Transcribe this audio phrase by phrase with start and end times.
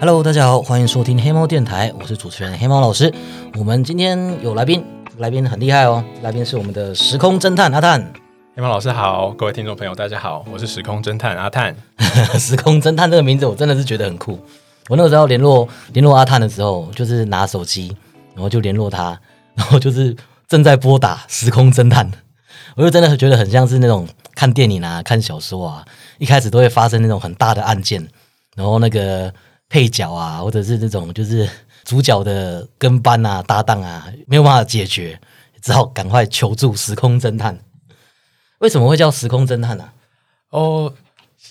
[0.00, 3.12] Hello，大家好，欢迎收听黑猫电台，我是主持人黑猫老师。
[3.58, 4.84] 我们今天有来宾，
[5.16, 8.12] 来宾很厉害哦，来宾是我们的时空侦探阿探。
[8.54, 11.74] 黑猫老师好，各位听众朋友大家好，我是时空侦探阿探。
[12.38, 14.38] 时空侦探这个名字我真的是觉得很酷。
[14.88, 17.96] 我那个时候联络联络阿探的时候，就是拿手机，
[18.34, 19.20] 然后就联络他，
[19.56, 22.08] 然后就是正在拨打时空侦探，
[22.76, 25.84] 我就真的觉得很像是那种看电影啊、看小说啊，
[26.18, 28.06] 一开始都会发生那种很大的案件，
[28.54, 29.34] 然后那个
[29.68, 31.48] 配角啊，或者是这种就是
[31.84, 35.20] 主角的跟班啊、搭档啊，没有办法解决，
[35.60, 37.58] 只好赶快求助时空侦探。
[38.58, 39.90] 为什么会叫时空侦探呢、
[40.50, 40.92] 哦，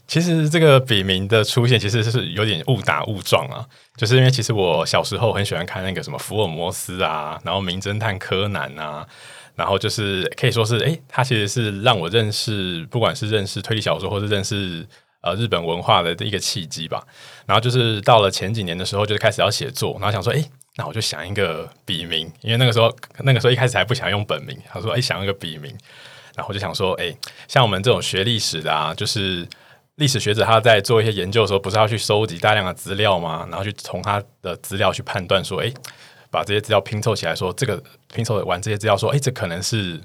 [0.08, 9.08] 其实这个笔名的出现其实是有点误打误撞啊，就是因为其实我小时候很喜欢看那个什么福尔摩斯啊，然后名侦探柯南啊，
[9.56, 14.86] 然后就是可以说是，哎，他其实是让我认识，不管是认识推理小说，或是认识
[15.30, 17.06] 呃日本文化的一个契机吧。
[17.46, 20.44] 然后就是到了前几年的时候，就开始要写作，然后想说，诶，
[20.76, 25.76] 那我就想一个笔名，因为那个时候那个时候一开始还不想用本名，他说，诶，想一个笔名。
[26.36, 27.16] 然后我就想说，哎，
[27.48, 29.48] 像我们这种学历史的啊，就是
[29.96, 33.48] 历史学者他在做一些研究的时候，不是要去收集大量的资料吗？
[33.50, 35.74] 然后去从他的资料去判断说，哎，
[36.30, 37.82] 把这些资料拼凑起来，说这个
[38.14, 40.00] 拼凑完这些资料，说，哎，这可能是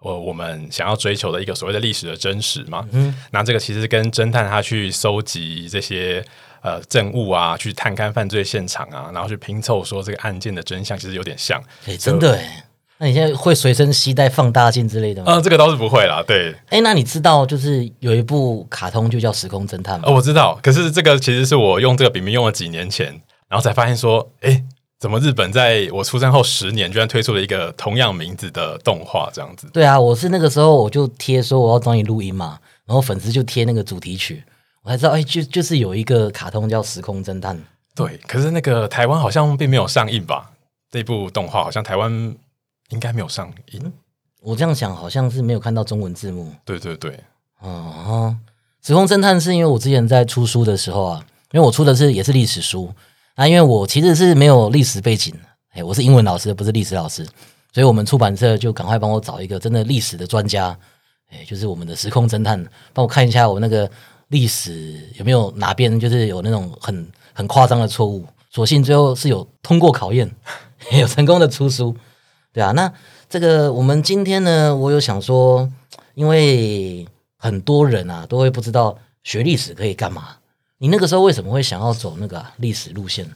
[0.00, 2.86] 我我们想要追求的一个所谓的历史的真实嘛？
[2.92, 6.24] 嗯，那这个其实跟侦探他去收集这些
[6.62, 11.60] 呃证物啊，去探勘犯罪现场啊，然后去拼凑说这个案件的真相，其实有点像。
[11.86, 12.62] 哎，真的哎。
[12.98, 15.34] 那你现在会随身携带放大镜之类的吗？
[15.34, 16.24] 嗯，这个倒是不会啦。
[16.26, 20.04] 对，哎，那你知道就是有一部卡通就叫《时空侦探》吗？
[20.06, 20.58] 哦，我知道。
[20.62, 23.08] 可是这个其实是我用这个笔名用了几年前，
[23.48, 24.64] 然后才发现说，哎，
[25.06, 29.68] 怎么日本在我出生后十年居然推出了一个同样名字的动画这样子？
[29.72, 34.42] 对啊，我是那个时候我就贴说我要找你录音嘛，然后粉丝就贴那个主题曲，
[34.82, 37.56] 我才知道，哎，就就是有一个卡通叫《时空侦探》。
[37.94, 40.50] 对，可是那个台湾好像并没有上映吧？
[40.90, 42.36] 这部动画好像台湾。
[42.90, 43.92] 应该没有上映，
[44.40, 46.52] 我这样想好像是没有看到中文字幕。
[46.64, 47.18] 对对对，
[47.60, 48.36] 哦，
[48.80, 52.92] 时空侦探是因为我之前在出书的时候啊，因为我出的是也是历史书
[53.36, 55.32] 啊，因为我其实是没有历史背景，
[55.72, 57.22] 哎，我是英文老师，不是历史老师，
[57.70, 60.74] 所以我们出版社就赶快帮我找一个真的历史的专家，
[61.28, 63.88] 哎，就是我们的时空侦探，帮我看一下我那个
[64.28, 70.34] 历史有没有哪边就是有那种很很夸张的错误，所幸最后是有通过考验，
[70.98, 71.94] 有成功的出书。
[72.54, 72.90] 对啊，那
[73.28, 75.70] 这个我们今天呢，我有想说，
[76.14, 80.38] 因为很多人啊都会不知道学历史可以干嘛。
[80.78, 83.26] 你那个时候为什么会想要走那个历史路线？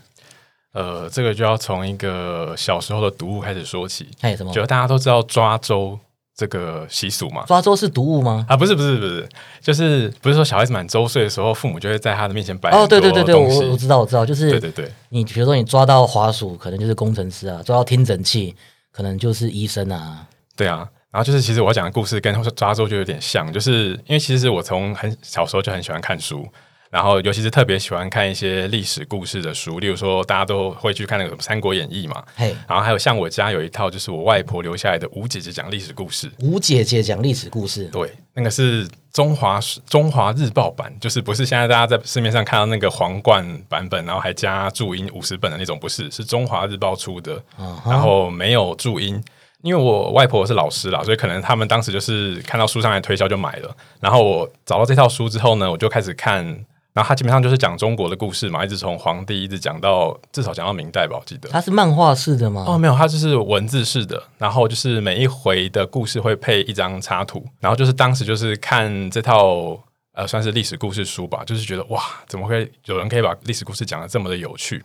[0.72, 4.08] 呃，这个就要从一个小时候的读物开始说起。
[4.20, 4.52] 哎，什么？
[4.52, 5.98] 就大家都知道抓周
[6.36, 7.44] 这个习俗嘛？
[7.46, 8.46] 抓周是读物吗？
[8.48, 9.28] 啊，不是，不是，不是，
[9.60, 18.54] 就是不是说小孩子满周岁的时候，父母就会在他的面前摆哦，对对对对，我我知道，我知道，就是对对对，你比如说你抓到滑鼠，可能就是工程师啊；抓到听诊器。
[18.92, 20.26] 可能就是医生啊，
[20.56, 20.78] 对啊，
[21.12, 26.44] 然后就是其实我讲的故事跟抓周就有点像，就是因为其实我从很小时候就很喜欢看书，
[26.90, 47.40] 然后尤其是特别喜欢看一些历史故事的书，例如说大家都会去看那个什么《三国演义》嘛，嘿，然后还有像我家有一套就是我外婆留下来的吴姐姐讲历史故事，吴姐姐讲历史故事，对，那个是中华中华日报版，就是不是现在大家在市面上看到那个皇冠版本，然后还加注音五十本的那种，不是，是中华日报出的，
[47.86, 49.22] 然后没有注音。
[49.62, 53.76] 因为我外婆是老师啦，所以可能他们当时就是看到书上来推销就买了。
[54.00, 56.64] 然后我找到这套书之后呢，我就开始看。
[56.92, 61.48] 然后他基本上就是讲中国的故事嘛，一直从皇帝一直讲到至少讲到明代吧，我记得。
[61.48, 62.64] 它是漫画式的吗？
[62.66, 64.20] 哦，没有，它就是文字式的。
[64.38, 67.44] 然后就是每一回的故事会配一张插图。
[67.60, 69.78] 然后就是当时就是看这套
[70.12, 74.82] 呃，算是历史故事书吧，就是觉得哇，怎么会有人可以把历史故事讲的这么的有趣？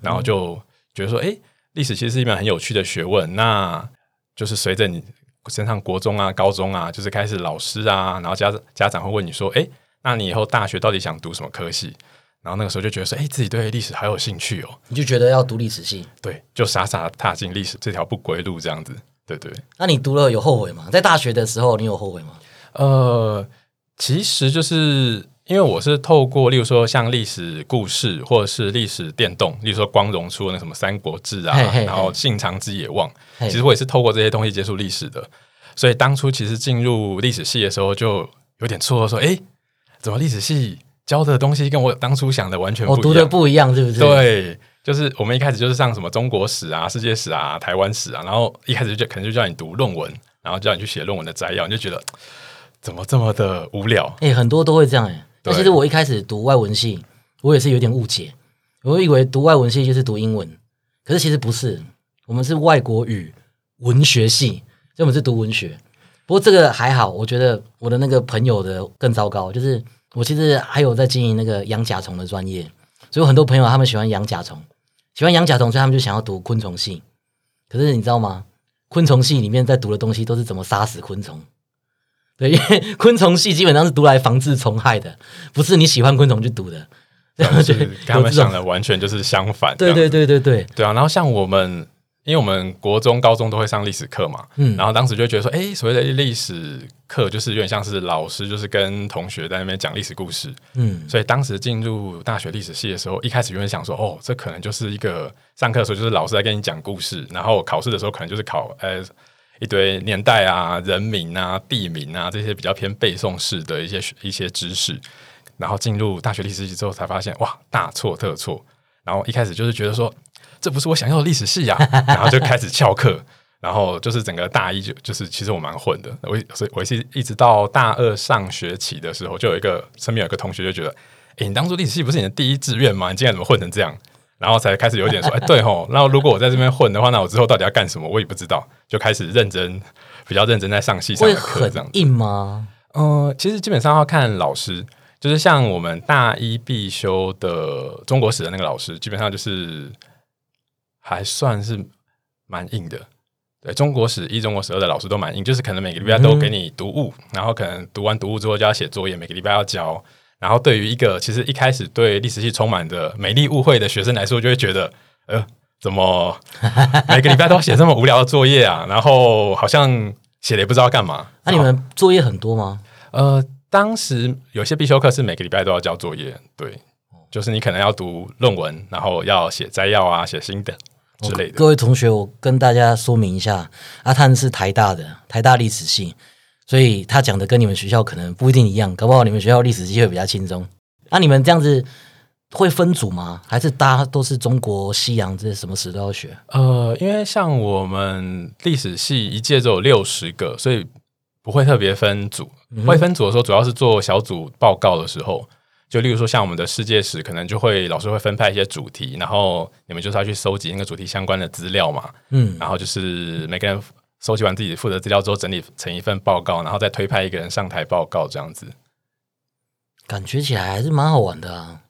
[0.00, 0.54] 然后就
[0.94, 1.36] 觉得说，哎，
[1.72, 3.34] 历史其实是一门很有趣的学问。
[3.34, 3.86] 那
[4.36, 5.02] 就是随着你
[5.48, 9.66] 升上国中啊、高中啊，就是开始老师啊，然后家家长会问你说：“哎，
[10.02, 11.96] 那你以后大学到底想读什么科系？”
[12.42, 16.06] 然后那个时候就觉得说：“哎，自己对历史好有兴趣哦。”你就觉得要读历史系？
[16.22, 18.94] 对，就傻傻踏进历史这条不归路这样子。
[19.26, 19.52] 对对。
[19.76, 20.88] 那你读了有后悔吗？
[20.90, 22.38] 在大学的时候，你有后悔吗？
[22.72, 23.46] 呃，
[23.96, 25.28] 其实就是。
[25.48, 33.08] 因为我是透过，例如说像历史故事，或者是历史电动，例如说光荣出的那什么《三国志》啊，然后《信长之野望》，
[33.48, 35.26] 其实我也是透过这些东西接触历史的。
[35.74, 38.28] 所以当初其实进入历史系的时候，就
[38.58, 39.38] 有点错，说：“哎，
[40.00, 43.98] 怎么历史系教的东西跟我当初想的完全不一样？”我读的不一样，是不是？
[43.98, 50.12] 对，就是我们一开始就是上什么中国史啊、世界史啊、台湾史啊，然后一开始就可能就叫你读论文，
[50.42, 52.02] 然后叫你去写论文的摘要，你就觉得
[52.80, 54.14] 怎么这么的无聊？
[54.20, 55.24] 哎，很多都会这样哎。
[55.44, 57.02] 其实我一开始读外文系，
[57.40, 58.32] 我也是有点误解，
[58.82, 60.46] 我以为读外文系就是读英文，
[61.04, 61.80] 可是其实不是，
[62.26, 63.32] 我们是外国语
[63.78, 64.48] 文学系，
[64.94, 65.78] 所以我们是读文学。
[66.28, 69.82] 不过这个还好，我觉得我的那个朋友的更糟糕，就是
[70.12, 72.60] 我其实还有在经营那个养甲虫的专业，
[73.10, 74.60] 所以有很多朋友他们喜欢养甲虫，
[75.14, 77.02] 喜欢养甲虫，所以他们就想要读昆虫系。
[77.66, 78.44] 可是你知道吗？
[78.88, 81.40] 昆虫系里面在读的东西都是怎么杀死昆虫。
[82.36, 85.18] 对， 因为昆虫系基本上是读来防治虫害的，
[85.54, 86.86] 不是你喜欢昆虫去读的。
[87.38, 87.72] 就是
[88.04, 89.74] 跟他们想的完全就是相反。
[89.78, 90.92] 对对对对对对啊！
[90.92, 91.86] 然后像我们，
[92.28, 109.02] 因为我们国中、高中都会上历史课嘛，嗯，然后当时就觉得说，哎，所谓的历史课就是有点像是老师就是跟同学在那边讲历史故事，嗯，所以当时进入大学历史系的时候，一开始有点想说，哦，这可能就是一个上课的时候就是老师在跟你讲故事，然后考试的时候可能就是考呃
[109.60, 115.00] 一堆年代啊、人名啊、地名啊这些比较偏背诵式的一些一些知识。
[115.56, 118.62] 然后进入大学历史系之后，才发现哇，大错特错。
[119.02, 120.12] 然后一开始就是觉得说，
[120.60, 121.76] 这不是我想要的历史系呀，
[122.06, 123.20] 然后就开始翘课。
[123.60, 130.94] 然后就是整个大一就就是其实我蛮混的，我所以我是一直到大二上学期的时候，就有一个身边有一个同学就觉得，
[131.38, 133.10] 哎，你当初历史系不是你的第一志愿吗？
[133.10, 133.92] 你今天怎么混成这样？
[134.38, 135.88] 然后才开始有点说，哎，对吼。
[135.90, 138.08] 然后如果我在这边混的话，那我之后到底要干什么？
[138.08, 138.64] 我也不知道。
[138.86, 139.82] 就开始认真，
[140.28, 142.68] 比较认真在上系上的课，这样硬吗？
[142.94, 144.86] 嗯，其实基本上要看老师。
[145.18, 149.90] 就是像我们大一必修的中国史的那个老师，基本上就是
[151.08, 151.82] 还算是
[152.46, 153.00] 蛮硬的。
[153.62, 160.02] 对中国史一、中国史二的老师都蛮硬，就是可能每个礼拜都给你读物，然后可能读完读物之后就要写作业，每个礼拜要交。
[160.38, 164.92] 然后对于一个其实一开始对历史系充满着美丽误会的学生来说，就会觉得
[165.26, 165.44] 呃，
[165.80, 166.38] 怎么
[167.08, 168.86] 每个礼拜都要写这么无聊的作业啊？
[168.88, 171.28] 然后好像写了也不知道干嘛。
[171.44, 172.80] 那你们作业很多吗？
[173.12, 173.44] 呃。
[173.70, 176.80] 当时有些必修课是每个礼拜都要交作业，对，
[177.30, 180.72] 就是你可能要读论文，然后要写摘要啊、写心得
[181.20, 181.52] 之类的。
[181.52, 183.70] 各位同学，我跟大家说明一下，
[184.02, 186.14] 阿探是台大的，台大历史系，
[186.66, 190.66] 所以他讲的跟你们学校可能不一定一样，搞不好你们学校历史系会比较轻松。
[191.10, 191.84] 那你们这样子
[192.52, 193.42] 会分组吗？
[193.46, 196.36] 还是大家都是中国、西洋这些什么史都要学？
[196.48, 200.86] 呃，因为像我们历史系一届只有六十个，所以。
[201.40, 202.46] 不会特别分组，
[202.86, 205.48] 会分组的时候，主要是做小组报告的时候，
[205.88, 213.80] 就例如说像我们的世界史，可能就会老师会分派一些主题，然后你们就是要去收集那个主题相关的资料嘛，嗯，然后就是每个人
[214.20, 218.66] 收集完自己负责资料之后，整理成一份报告，然后再推派一个人上台报告，这样子，
[220.06, 221.80] 感觉起来还是蛮好玩的啊。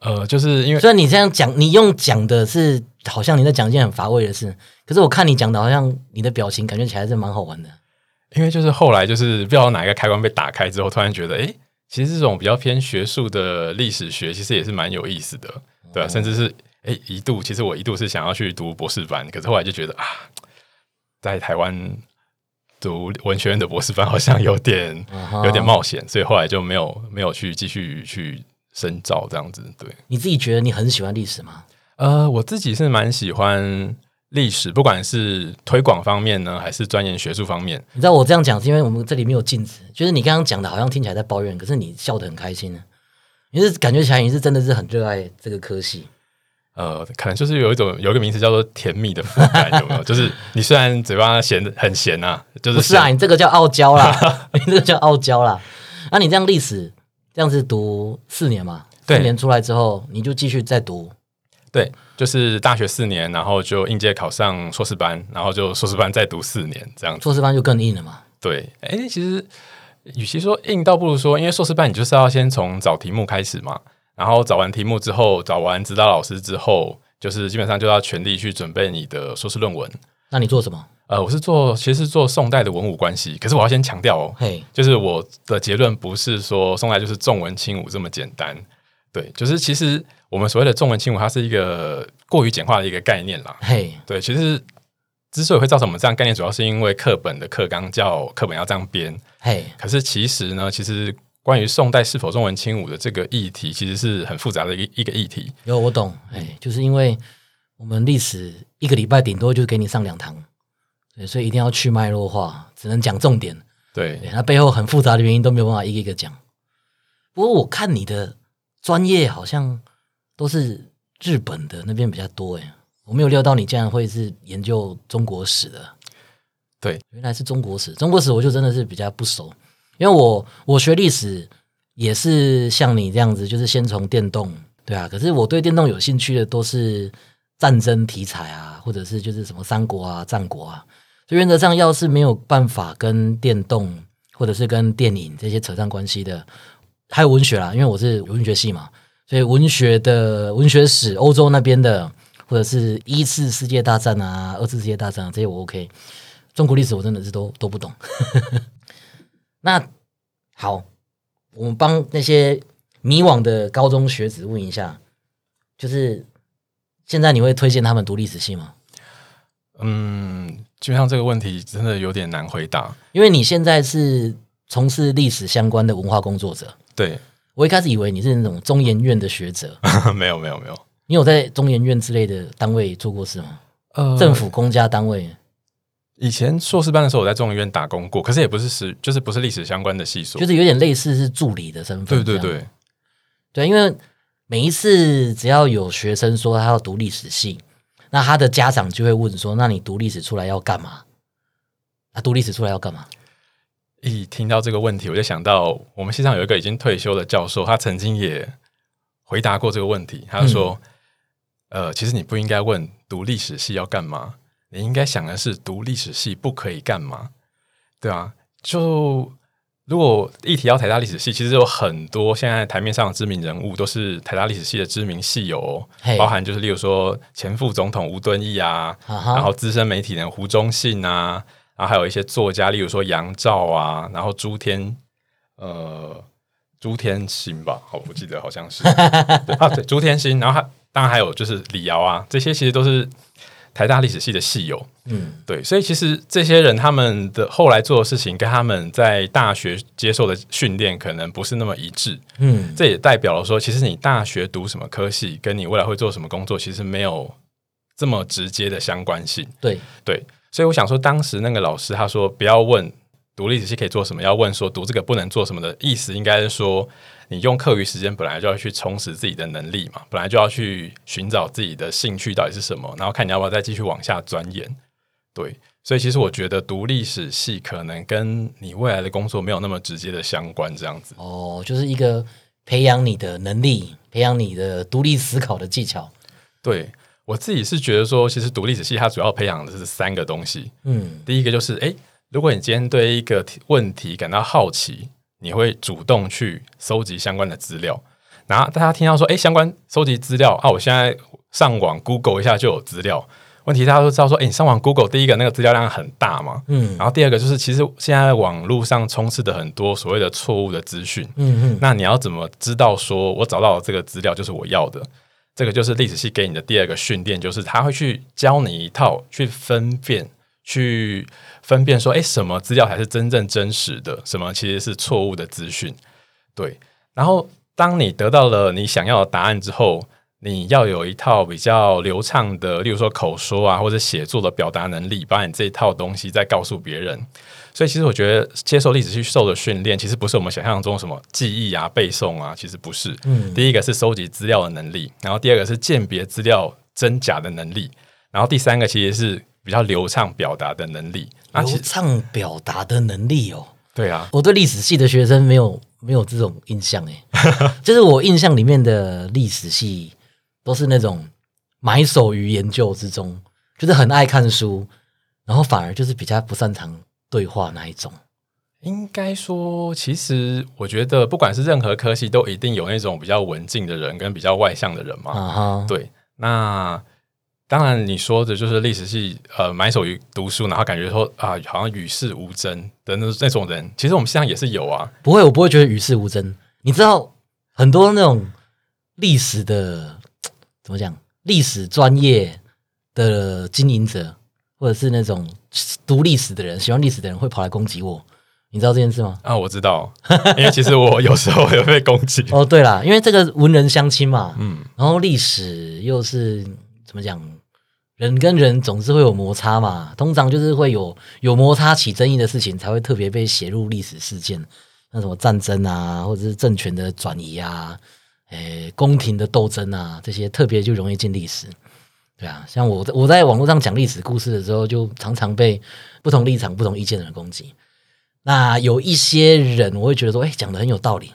[0.00, 7.68] 呃，就是因为虽然你这样讲，你用讲的是好像你在讲一件很乏味的事，可是我看你讲的好像你的表情感觉起来是蛮好玩的。
[8.34, 11.54] 因为就是后来就是不知道哪一个开关被打开之后，突然觉得，哎，
[11.92, 15.62] 其实这种比较偏学术的历史学，其实也是蛮有意思的，
[15.92, 16.54] 对甚至是，
[16.84, 20.04] 哎，一度其实我一度是想要去读博士班，可是后来就觉得啊，
[21.20, 21.94] 在台湾
[22.80, 25.04] 读文学院的博士班好像有点
[25.44, 28.42] 有点冒险，所以后来就没有没有去继续去
[28.72, 29.62] 深造这样子。
[29.78, 31.64] 对，你自己觉得你很喜欢历史吗？
[31.96, 33.94] 呃，我自己是蛮喜欢。
[34.32, 42.80] 历史不管是推广方面呢，还是钻研学术方面，你知道我这样讲是因为我们这里没有镜子，就是你刚刚讲的好像听起来在抱怨，可是你笑得很开心呢，
[43.52, 46.06] 你是感觉起来你是真的是很热爱这个科系。
[46.74, 50.02] 呃，可能就是有一种有一个名词叫做甜蜜的负担，有没有？
[50.04, 53.08] 就是你虽然嘴巴咸很咸啊，就是不是啊？
[53.08, 55.60] 你这个叫傲娇啦，你这个叫傲娇啦。
[56.10, 56.90] 那你这样历史
[57.34, 58.86] 这样子读四年嘛？
[59.06, 61.10] 四年出来之后，你就继续再读。
[61.70, 61.92] 对，
[62.22, 67.20] 就是大学四年，然后就应届考上硕士班，然后就硕士班再读四年，这样。
[67.20, 68.20] 硕士班就更硬了嘛？
[68.40, 69.44] 对，哎，其实
[70.14, 73.80] 与其说硬，倒不如说，因为硕士班你就是要先从找题目开始嘛，
[74.14, 79.90] 然后找完题目之后，找完指导老师之后，就是基本上就要全力去准备你的硕士论文。
[80.30, 80.86] 那你做什么？
[81.08, 83.36] 呃，我是做，其实是做宋代的文武关系。
[83.38, 88.56] 可是我要先强调哦，嘿，就是我的结论不是说宋代就是重文轻武这么简单。
[89.12, 90.00] 对，就是其实
[90.32, 93.54] 我们所谓的重文轻武，它是一个过于简化的一个概念啦。
[93.60, 94.58] 嘿，对，其实
[95.30, 99.14] 之所以会造成我们这样概念，主要是因为课本的课纲叫课本要这样编。
[99.40, 105.52] 嘿，可是其实呢，其实关于宋代是否重文轻武的这个议题，其实是很复杂的一一个议题。
[105.64, 107.18] 有我懂，哎，就是因为
[107.76, 110.34] 我们历史一个礼拜顶多就给你上两堂，
[111.14, 113.54] 对，所以一定要去脉络化，只能讲重点。
[113.92, 116.34] 对，那背后很复杂的原因都没有办法一个一个讲。
[117.34, 118.36] 不过我看你的。
[118.82, 119.80] 专业好像
[120.36, 120.80] 都是
[121.22, 122.74] 日本的那边比较多哎，
[123.04, 125.84] 我没有料到你竟然会是研究中国史的。
[126.80, 129.52] 对，原来是中国史，中国史我就真的是比较不熟，
[129.98, 131.48] 因为我我学历史
[131.94, 134.52] 也是像你这样子，就是先从电动
[134.84, 137.10] 对啊，可是我对电动有兴趣的都是
[137.58, 140.84] 战争题材啊，或者是就是什么三国啊、战国啊。
[141.28, 143.96] 所以原则上，要是没有办法跟电动
[144.32, 146.44] 或者是跟电影这些扯上关系的，
[147.10, 148.90] 还有文学啦，因为我是文学系嘛，
[149.32, 152.12] 所以文学的文学史，欧洲那边的，
[152.44, 155.88] 或者是一次世界大战啊、二次世界大战啊，这些我 OK。
[156.52, 157.90] 中国历史我真的是都都不懂。
[159.62, 159.88] 那
[160.54, 160.84] 好，
[161.54, 162.60] 我们帮那些
[163.00, 165.00] 迷惘的高中学子问一下，
[165.78, 166.26] 就是
[167.06, 168.74] 现在你会推荐他们读历史系吗？
[169.78, 170.46] 嗯，
[170.78, 172.94] 基本上这个问题真的有点难回答。
[173.12, 174.34] 因为你现在是
[174.68, 177.18] 从事历史相关的文化工作者，对，
[177.54, 179.78] 我一开始以为你是那种中研院的学者，
[180.14, 180.74] 没有没有没有，
[181.06, 183.60] 你有在中研院之类的单位做过事吗？
[183.94, 185.28] 呃政府公家单位
[186.16, 190.40] 以前硕士班的时候，我在中研院打工过，可是也不是史，就是不是历史相关的系所。
[190.40, 192.66] 就是有点类似是助理的身份，对对对，
[193.52, 193.94] 对，因为
[194.46, 197.58] 每一次只要有学生说他要读历史系，
[198.10, 201.02] 那他的家长就会问说：“那你读历史出来要干嘛？”
[202.14, 203.06] 他读历史出来要干嘛？
[204.02, 208.52] 一听到这个问题，我就想到我们系上有一个已经退休的教授，他曾经也
[209.22, 210.26] 回答过这个问题。
[210.28, 210.78] 他就说
[211.70, 214.34] ：“呃，其实你不应该问读历史系要干嘛，
[214.70, 217.30] 你应该想的是读历史系不可以干嘛，
[218.00, 219.32] 对啊，就
[219.84, 231.44] 如果一提到台大历史系，其实有很多现在台面上的知名人物都是台大历史系的知名系友、哦，包含就是例如说前副总统吴敦义啊，然后资深媒体人胡忠信啊，
[231.82, 234.96] 然后还有一些作家，例如说杨照啊，然后朱天
[235.56, 236.22] 呃
[236.78, 238.84] 朱天心吧，好，我记得好像是。
[239.44, 243.08] 对啊，对朱天心，然后他当然还有就是李瑶啊，这些其实都是
[243.74, 257.28] 台大历史系的系友，嗯，对，所以其实这些人他们的后来做的事情跟他们在大学接受的训练可能不是那么一致，嗯，这也代表了说，其实你大学读什么科系，跟你未来会做什么工作，其实没有
[257.96, 259.44] 这么直接的相关性。
[259.60, 260.22] 对，对，
[260.52, 262.92] 所以我想说，当时那个老师他说不要问
[263.34, 266.86] 读历史系可以做什么，要问说读这个不能做什么的意思，应该是说
[267.28, 274.76] 你用课余时间本来就要去充实自己的能力嘛，本来就要去寻找自己的兴趣到底是什么，然后看你要不要再继续往下钻研。
[275.34, 281.14] 对，所以其实我觉得读历史系可能跟你未来的工作没有那么直接的相关，这样子。
[281.16, 282.22] 哦，就是一个
[282.66, 286.10] 培养你的能力，培养你的独立思考的技巧。
[286.60, 286.92] 对
[287.24, 290.70] 我自己是觉得说，其实读历史系它主要培养的是三个东西。
[290.84, 291.94] 嗯，第一个就是，诶，
[292.30, 295.08] 如果你今天对一个题问题感到好奇，
[295.40, 298.02] 你会主动去搜集相关的资料。
[298.46, 301.16] 然后大家听到说，诶，相关搜集资料啊，我现在
[301.52, 303.26] 上网 Google 一下就有资料。
[303.64, 315.00] 问题大家都知道说，诶，你上网 Google 第一个那个资料量很大嘛，嗯然后第二个就是，其实现在网络上充斥的很多所谓的错误的资讯，嗯嗯，那你要怎么知道说我找到的这个资料就是我要的？
[315.54, 320.28] 这个就是历史系给你的第二个训练，就是他会去教你一套去分辨、
[320.64, 321.26] 去
[321.62, 325.94] 分辨说，哎，什么资料才是真正真实的，什么其实是错误的资讯。
[326.54, 326.78] 对，
[327.14, 330.06] 然后当你得到了你想要的答案之后，
[330.40, 337.26] 你要有一套比较流畅的，例如说口说啊，或者写作的表达能力，把你这一套东西再告诉别人。
[337.74, 343.16] 所以，其实我觉得接受历史系受的训练，其实不是我们想象中什么记忆啊、背诵啊，其实不是。
[343.24, 347.90] 嗯第一个是收集资料的能力，然后第二个是鉴别资料真假的能力，
[348.30, 351.28] 然后第三个其实是比较流畅表达的能力。
[351.54, 353.66] 流畅表达的能力哦。
[353.94, 357.22] 对啊，我对历史系的学生没有没有这种印象诶，
[357.84, 360.12] 就是我印象里面的历史系
[360.64, 361.22] 都是那种
[361.80, 363.38] 埋首于研究之中，
[363.78, 364.86] 就是很爱看书，
[365.44, 366.98] 然后反而就是比较不擅长
[367.32, 368.12] 对话那一种。
[368.80, 375.30] 应该说，其实我觉得不管是任何科系，都一定有那种比较文静的人跟比较外向的人嘛。
[375.32, 377.02] 啊哈，对，那
[377.66, 385.10] 当然你说的就是历史系，呃，埋首于读书，然后感觉说啊，好像与世无争的那那种人，其实我们现在也是有啊。
[385.22, 386.54] 不会，我不会觉得与世无争。
[386.82, 387.34] 你知道
[387.72, 388.44] 很多那种
[389.14, 390.18] 历史的
[390.82, 392.60] 怎么讲，历史专业
[393.14, 394.34] 的经营者，
[394.82, 395.48] 或者是那种
[396.04, 398.20] 读历史的人、喜欢历史的人，会跑来攻击我。
[398.70, 399.38] 你知道这件事吗？
[399.44, 400.12] 啊，我知道，
[400.56, 402.44] 因为其实我有时候有被攻击。
[402.50, 406.64] 哦，对啦，因为这个文人相亲嘛，嗯，然后历史又是
[407.06, 407.40] 怎么讲，
[408.16, 414.60] 人跟人总是会有摩擦嘛，通常就是会有有摩擦起争议的事情，才会特别被写入历史事件，
[415.12, 417.96] 那什么战争啊，或者是政权的转移啊，
[418.50, 421.68] 诶，宫廷的斗争啊，这些特别就容易进历史。
[422.42, 425.80] 对啊，像我我在网络上讲历史故事的时候，就常常被
[426.22, 427.72] 不同立场、不同意见的人攻击。
[428.42, 431.30] 那有一些人，我会觉得说，哎，讲的很有道理。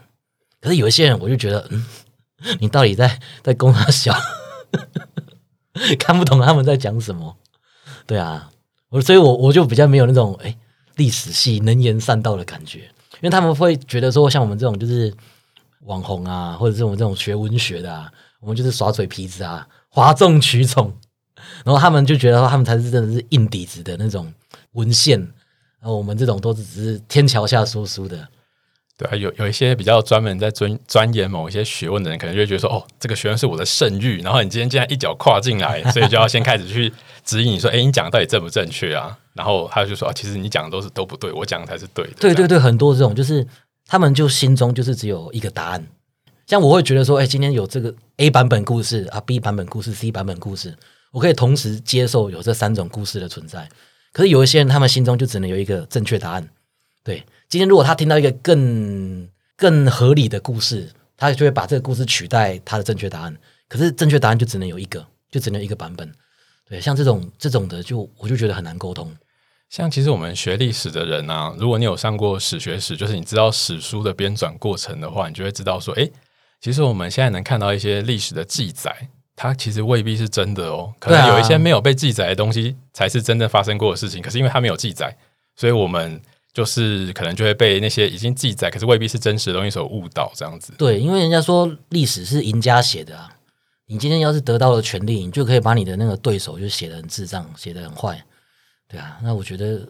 [0.59, 1.85] 可是有一些人，我就觉得，嗯，
[2.59, 4.13] 你到底在在攻他小？
[5.97, 7.37] 看不懂他们在讲什么？
[8.05, 8.49] 对啊，
[8.89, 10.57] 我所以，我我就比较没有那种哎
[10.97, 15.13] 历史系能言善道的感觉，因为他们会觉得说，像我们这种就是
[15.85, 18.11] 网红啊，或者是我们这种学文学的啊，
[18.41, 20.93] 我们就是耍嘴皮子啊，哗众取宠，
[21.65, 24.31] 然后他们就觉得说，他们才是真的是硬底子的那种
[24.73, 25.19] 文献，
[25.79, 28.27] 然后我们这种都是只是天桥下说书的。
[28.97, 36.91] 对啊，有有一些比较专门在钻钻研某一些学问的人，可能就会觉得说，哦，这个学问是我的圣域，然后你今天竟然一脚跨进来， 所以就要先开始去
[37.23, 39.15] 指引你说，哎，你讲的到底正不正确啊？
[39.33, 42.13] 然后他就说，啊，其实你讲的都是都不对，我讲的才是对的。
[42.19, 43.45] 对对对，很多这种就是
[43.85, 45.87] 他们就心中就是只有一个答案。
[46.47, 50.75] 像我会觉得说，哎，今天有这个 A 版本故事啊，B 版本故事，C 版本故事，
[51.11, 53.69] 我可以同时接受有这三种故事的存在。
[54.11, 56.49] 可是有一些人，他们心中就只能有一个正确答案。
[57.03, 57.23] 对。
[57.47, 63.37] 今天如果他听到一个更更合理的故事，他就会把这个故事取代他的正确答案。
[63.69, 66.11] 可是正确答案就只能有一个，就只能一个版本。
[66.67, 69.15] 对，像这种这种的，就我就觉得很难沟通。
[69.69, 76.09] 像其实我们学历史的人啊，如果你有上过史学史，就是你知道史书的编纂过程的话，你就会知道说，哎，
[76.61, 80.93] 其实我们现在能看到一些历史的记载，它其实未必是真的哦。
[80.99, 84.21] 可能有一些没有被记载的东西，才是真正发生过的事情。
[84.21, 85.15] 可是因为它没有记载，
[85.55, 86.21] 所以我们。
[86.53, 90.73] 就是可能就会被那些已经记载可是未必是真实的东西所误导，这样子。
[90.75, 93.31] 对，因为人家说历史是赢家写的啊，
[93.85, 98.25] 你今天要是得到了权利，你就可以把你的那个对手就写的很智障，写的很坏，
[98.87, 99.19] 对啊。
[99.21, 99.87] 那我觉得，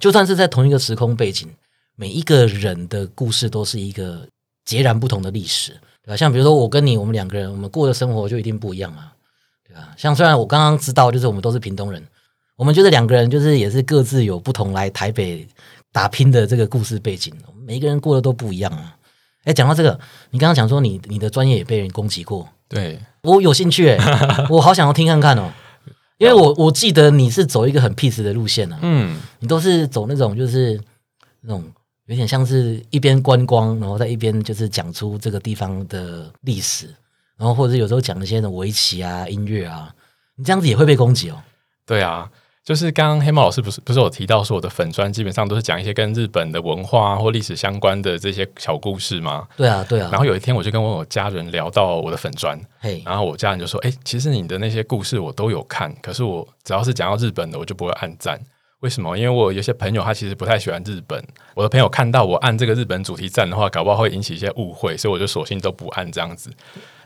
[0.00, 1.48] 就算是在同一个时空背景，
[1.94, 4.26] 每一个人的故事都是一个
[4.64, 6.16] 截然不同的历史，对吧？
[6.16, 9.12] 像比如说我跟你，我们两个人，我们过的生活就一定不一样啊，
[9.68, 9.90] 对吧？
[9.98, 12.02] 像虽然我刚刚知道，就是我们都是屏东人，
[12.56, 15.46] 我们就是两个人，就是也是各自有不同来台北。
[15.90, 17.34] 打拼的这个故事背景，
[17.66, 18.94] 每一个人过的都不一样啊！
[19.44, 19.98] 哎，讲到这个，
[20.30, 25.50] 你刚刚讲说你你的专业也被人攻击过，对我有兴趣哎，我好想要听看看哦，
[26.18, 30.78] 因为我我记得你是走一个很 peace 的路线啊，嗯，你都是走那种就是
[31.40, 31.64] 那种
[32.08, 36.86] 有点像是一边观光，然后在一边就是讲出这个地方的历史，
[37.36, 39.94] 然后或者有时候讲一些的围棋啊、音乐啊，
[40.34, 41.40] 你这样子也会被攻击哦？
[41.86, 42.28] 对啊。
[42.64, 49.48] 就是刚刚黑猫老师不是不是有提到说我的粉砖基本上都是讲一些跟日本的文化或历史相关的这些小故事吗？
[49.56, 50.10] 对啊，对啊。
[50.12, 58.38] 然后有一天我就跟我家人聊到我的粉砖，嘿，然后我家人就说：“哎，其实你的那些故事我都有看，可是我只要是讲到日本的，我就不会按赞。
[58.80, 59.16] 为什么？
[59.16, 61.22] 因为我有些朋友他其实不太喜欢日本，
[61.54, 66.50] 我的朋友看到我按这个日本主题站的话，搞不好会引起一些误会，所以我就索性都不按这样子。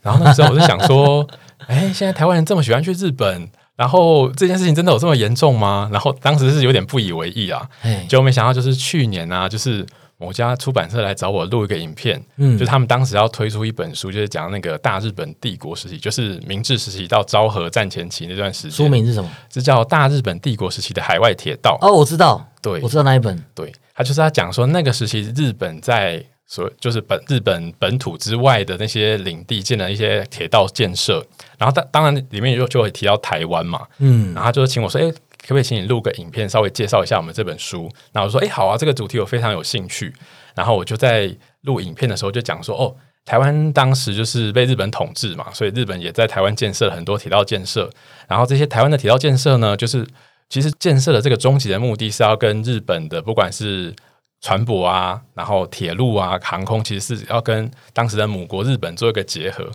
[0.03, 1.27] 然后那时候我就想说：，
[1.69, 5.89] 哎，现在台湾人这么喜欢去日本。”然后这件事情真的有这么严重吗？
[5.91, 7.67] 然后当时是有点不以为意啊，
[8.07, 9.85] 结果没想到就是去年啊，就是
[10.23, 18.71] 某家出版社来找我录一个影片，嗯，就他们当时要推出一本书，就是讲那个大日本帝国时期，就是明治时期到昭和战前期那段时间。
[18.71, 19.29] 书名是什么？
[19.53, 21.77] 是叫《大日本帝国时期的海外铁道》。
[21.87, 23.45] 哦，我知道，对，我知道那一本。
[23.55, 26.25] 对，他就是他讲说那个时期日本在。
[26.45, 31.25] 所就是本日本本土之外的那些领地建了一些铁道建设，
[31.57, 35.11] 然后当当然里面就就会提到台湾嘛，嗯，然后就请我说，哎，
[35.43, 37.91] 可不可以请你录个影片，稍微介绍一下我们这本书？
[38.13, 40.15] 然后我说，哎，好啊，这个主题我非常有兴趣。
[40.55, 47.91] 然后我就在录影片的时候就讲说，哦，台湾当时就是被日本统治嘛，所以日本也在台湾建设了很多铁道建设。
[48.29, 50.07] 然后这些台湾的铁道建设呢，就是
[50.49, 53.95] 其实建设的这个终极的目的是要跟日本的不管是
[54.43, 59.71] 船舶啊，然后铁路啊，航空其实是要跟当时的母国日本做一个结合，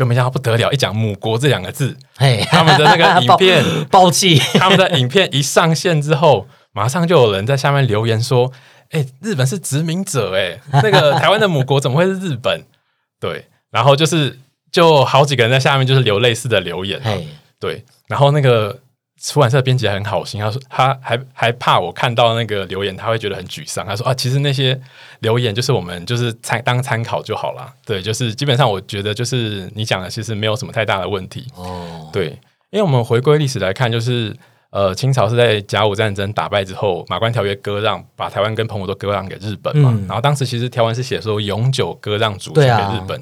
[0.00, 8.50] 就没想到不得了，一讲母国这两个字，嘿，他们的那个 影片暴气， 他们的影片一上线之后，马上就有人在下面留言说
[8.92, 12.64] ：“哎，日本是殖民者，哎， 那个台湾的母国怎么会是日本？”
[13.20, 14.38] 对，然后就是
[14.72, 16.98] 就好几个人在下面就是留类似的留言，
[17.58, 18.78] 对，然后那个。
[19.22, 23.86] 出版社编辑很好心，他说他还还怕我看到那个留言，他会觉得很沮丧。
[23.86, 24.80] 他说啊，其实那些
[25.18, 27.70] 留言就是我们就是参当参考就好了。
[27.84, 31.46] 对，就是基本上我觉得就是你讲的其实没有什么太大的问题。
[31.54, 32.28] 哦，对，
[32.70, 34.34] 因为我们回归历史来看，就是
[34.70, 39.90] 呃清朝是在甲午战争打败之后，马关条约割让，把台湾跟澎湖都割让给日本嘛。
[40.08, 43.20] 然后当时其实条文是写说永久割让主权给日本。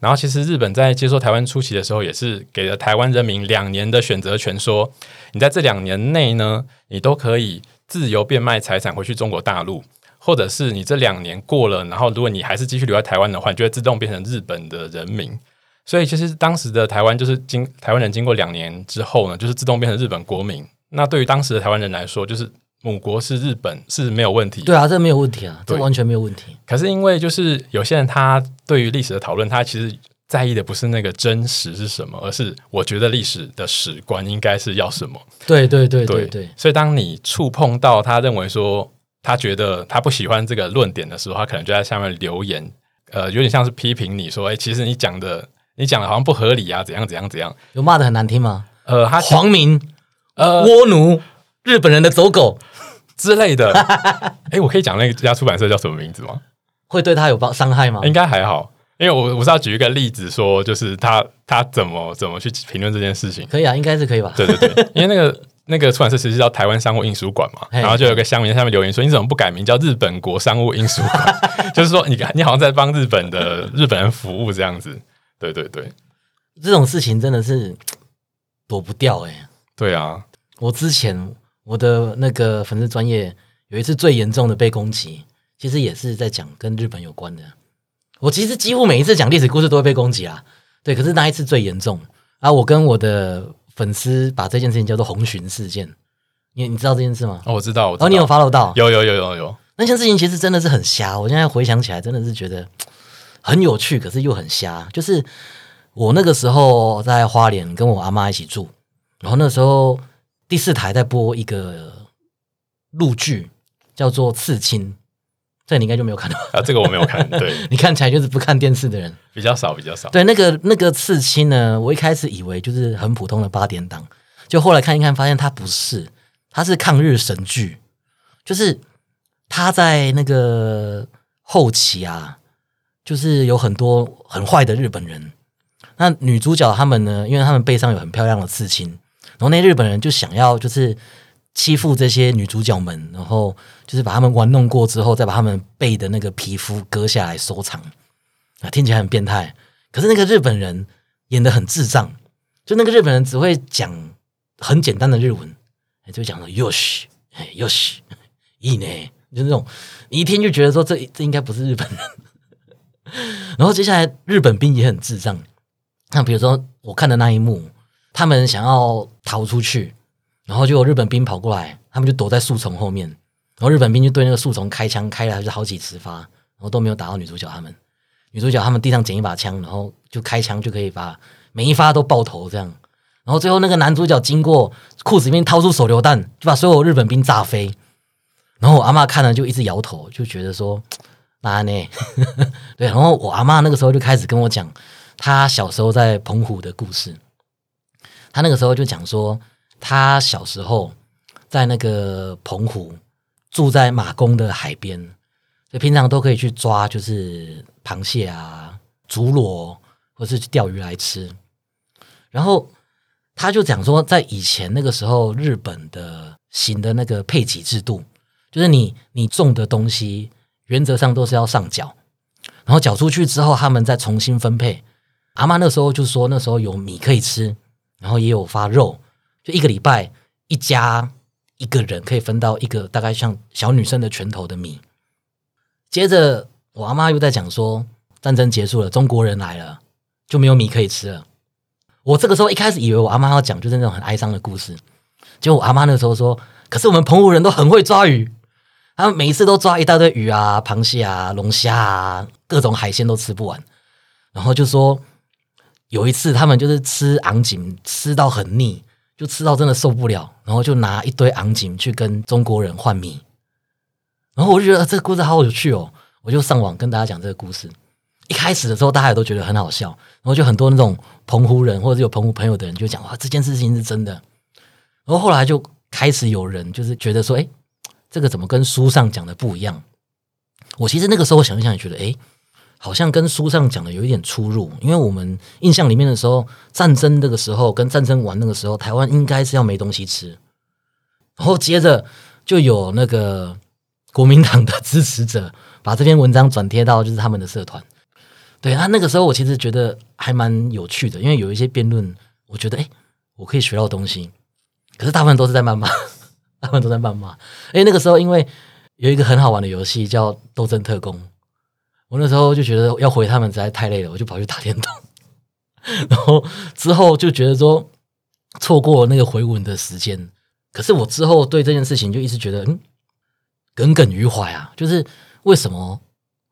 [0.00, 4.92] 然后其实日本在接收台湾初期的时候，也是给了台湾人民两年的选择权，说
[5.32, 9.82] 你在这两年内呢，你都可以自由变卖财产回去中国大陆，
[10.18, 15.38] 或者是你这两年过了，然后如果你还是继续留在台湾的话，你就会自动变成日本的人民。
[15.84, 20.66] 所以其实当时的台湾就是经台湾人经过两年之后呢，就是自动变成日本国民。
[20.90, 22.50] 那对于当时的台湾人来说，就是
[22.86, 24.62] 母国是日本是没有问题。
[24.62, 26.56] 对啊，这没有问题啊，这完全没有问题。
[26.64, 29.92] 可是因为就是有些人他对于历史的讨论，他其实
[30.28, 35.20] 在意的不是那个真实是什么，而是我觉得历史的史观应该是要什么。
[35.46, 38.88] 对对对对对，所以当你触碰到他认为说
[39.22, 42.70] 他觉得他不喜欢这个论点的时候，他可能就在下面留言，
[43.10, 48.66] 呃，有点像是批评你说，哎，其实你讲的你讲的好像不合理啊，怎样怎样怎样，有骂的很难听吗？
[48.84, 49.80] 呃，他皇民、
[50.36, 51.20] 呃倭奴、
[51.64, 52.56] 日本人的走狗，
[53.16, 53.72] 之类的。
[54.50, 56.40] 哎，我可以讲那家出版社叫什么名字吗？
[56.88, 58.00] 会对他有帮伤害吗？
[58.04, 63.46] 应该还好，因为我我是要举一个例子说，就是他他怎么怎么去评论这件事情。
[63.50, 64.32] 可以啊，应该是可以吧？
[64.36, 71.40] 对对对，因为那个那个出版社其实叫台湾商务印书馆嘛，然后就有个乡民在下面留言说：“你怎么不改名叫日本国商务印书馆？”
[71.74, 74.96] 就是说你你好像在帮日本的日本人服务这样子。
[75.38, 75.90] 对对对
[76.62, 77.76] 这种事情真的是
[78.68, 80.24] 躲不掉哎、对啊，
[80.60, 81.34] 我之前
[81.66, 83.34] 我的那个粉丝专业
[83.68, 85.24] 有一次最严重的被攻击，
[85.58, 87.42] 其实也是在讲跟日本有关的。
[88.20, 90.44] 我其实几乎每一次讲历史故事都会被攻击啊，
[90.84, 92.00] 对，可是那一次最严重
[92.38, 92.52] 啊！
[92.52, 95.92] 我跟我的粉丝把这件事情叫做红巡事件，
[96.54, 97.42] 你你知道这件事吗？
[97.44, 98.72] 哦，我知道，我知道，哦，你有 follow 到？
[98.76, 102.66] 有有有有有，那件事情其实真的是很瞎，我现在回想起来真的是觉得
[103.42, 104.88] 很有趣，可是又很瞎。
[104.92, 105.22] 就是
[105.92, 108.68] 我那个时候在花莲跟我阿妈一起住，
[109.20, 109.98] 然后那时候
[110.48, 112.08] 第四台在播一个
[112.90, 113.50] 陆剧，
[113.94, 114.92] 叫做《刺青》，
[115.66, 116.38] 这你应该就没有看到。
[116.52, 119.12] 啊，这个我没有看， 对，你看起来就是不看电视的人。
[119.34, 120.08] 比较少比较少。
[120.10, 124.06] 对，那个那个刺青呢，我一开始以为就是很普通的八点档，
[124.46, 126.08] 就后来看一看，发现它不是，
[126.50, 127.78] 它是抗日神剧，
[128.44, 128.80] 就是
[129.48, 131.08] 他在那个
[131.42, 132.38] 后期啊，
[133.04, 135.32] 就是有很多很坏的日本人。
[135.96, 138.98] 那女主角他们呢，因为他们背上有很漂亮的刺青，
[139.38, 140.96] 然后那日本人就想要就是
[141.54, 147.80] 欺负这些女主角们，然后就是把他们玩弄过之后，再把他们背的那个皮肤割下来收藏。
[148.60, 149.54] 啊，听起来很变态，
[149.92, 150.86] 可是那个日本人
[151.28, 152.10] 演的很智障，
[152.64, 154.14] 就那个日本人只会讲
[154.58, 155.54] 很简单的日文，
[156.10, 157.98] 就讲说 yosh，哎 yosh，
[158.62, 159.66] いい呢，就那种
[160.08, 161.98] 你一听就觉得说这这应该不是日本人。
[163.58, 165.38] 然后接下来日本兵也很智障，
[166.12, 167.70] 那比如说我看的那一幕，
[168.16, 169.94] 他们想要逃出去，
[170.46, 173.06] 然后就有日本兵跑过来，他们就躲在树丛后面，
[173.58, 177.74] 然后日本兵就对那个树丛开枪，开了就好几十发，然后都没有打到女主角他们。
[178.30, 181.20] 女主角他们地上捡一把枪，然后就开枪就可以把
[181.52, 182.72] 每一发都爆头这样。
[183.24, 184.72] 然后最后那个男主角经过
[185.04, 187.70] 裤子里面掏出手榴弹，就把所有日本兵炸飞。
[188.58, 190.82] 然后我阿妈看了就一直摇头，就觉得说
[191.42, 191.88] 那呢？
[192.78, 194.72] 对，然后我阿妈那个时候就开始跟我讲
[195.18, 197.14] 她小时候在澎湖的故事。
[198.36, 199.40] 他那个时候就讲说，
[199.80, 200.92] 他小时候
[201.48, 202.94] 在那个澎湖
[203.50, 205.00] 住在马公的海边，
[205.70, 209.80] 所以平常都可以去抓，就是螃蟹啊、竹螺，
[210.12, 211.30] 或是去钓鱼来吃。
[212.30, 212.68] 然后
[213.34, 218.04] 他就讲说，在以前那个时候，日本的行的那个配给制度，
[218.52, 220.30] 就是你你种的东西，
[220.66, 221.96] 原则上都是要上缴，
[222.66, 224.84] 然后缴出去之后，他们再重新分配。
[225.36, 227.56] 阿妈那时候就说，那时候有米可以吃，
[227.98, 229.00] 然后也有发肉，
[229.42, 230.10] 就一个礼拜
[230.48, 231.10] 一家
[231.58, 234.80] 一个人可以分到一个大概像小女生的拳头的米。
[235.90, 237.86] 接着我阿妈又在讲说，
[238.20, 239.80] 战争结束了，中国人来了，
[240.28, 241.26] 就没有米可以吃了。
[242.02, 244.76] 我这个时候一开始以为我阿妈要讲就是那种很哀伤的故事，
[245.40, 248.30] 结果我阿妈那时候说，可是我们澎湖人都很会抓鱼，
[248.96, 253.62] 他们每一次都抓一大堆鱼啊、螃蟹啊、龙虾啊，各种海鲜都吃不完。
[254.32, 255.00] 然后就说
[255.88, 258.82] 有一次他们就是吃昂锦吃到很腻，
[259.16, 263.20] 就吃到真的受不了，然后就拿一堆昂锦去跟中国人换米。
[264.34, 267.70] 然后我就觉得、这个故事好有趣哦，我就上网跟大家讲这个故事。
[268.28, 274.12] 一开始的时候，大家也都觉得很好笑，然后就很多那种澎湖人或者有澎湖朋友的人就讲哇，这件事情是真的。
[275.04, 277.48] 然后后来就开始有人就是觉得说，哎，
[278.10, 279.82] 这个怎么跟书上讲的不一样？
[280.78, 282.14] 我其实那个时候想一想也觉得，哎，
[282.86, 290.38] 好像跟书上讲的有一点出入，因为我们印象里面的时候，战争那个时候跟战争完那个时候，台湾应该是要没东西吃，
[291.36, 292.04] 然后接着
[292.44, 293.56] 就有那个
[294.12, 297.82] 国民党的支持者把这篇文章转贴到就是他们的社团。
[298.60, 302.14] 对啊，那个时候我其实觉得还蛮有趣的，因为有一些辩论，
[302.46, 302.90] 我觉得哎，诶
[303.34, 304.30] 我可以学到东西。
[304.96, 305.88] 可是大部分都是在谩骂，
[306.60, 307.36] 大部分都在谩骂。
[307.72, 308.46] 哎，那个时候因为
[308.94, 311.14] 有一个很好玩的游戏叫《斗争特工》，
[312.08, 314.92] 我那时候就觉得要回他们实在太累了，我就跑去打电动。
[316.08, 317.90] 然后之后就觉得说
[318.60, 320.30] 错过那个回文的时间，
[320.72, 322.78] 可是我之后对这件事情就一直觉得嗯
[323.74, 325.04] 耿耿于怀啊，就是
[325.44, 326.00] 为什么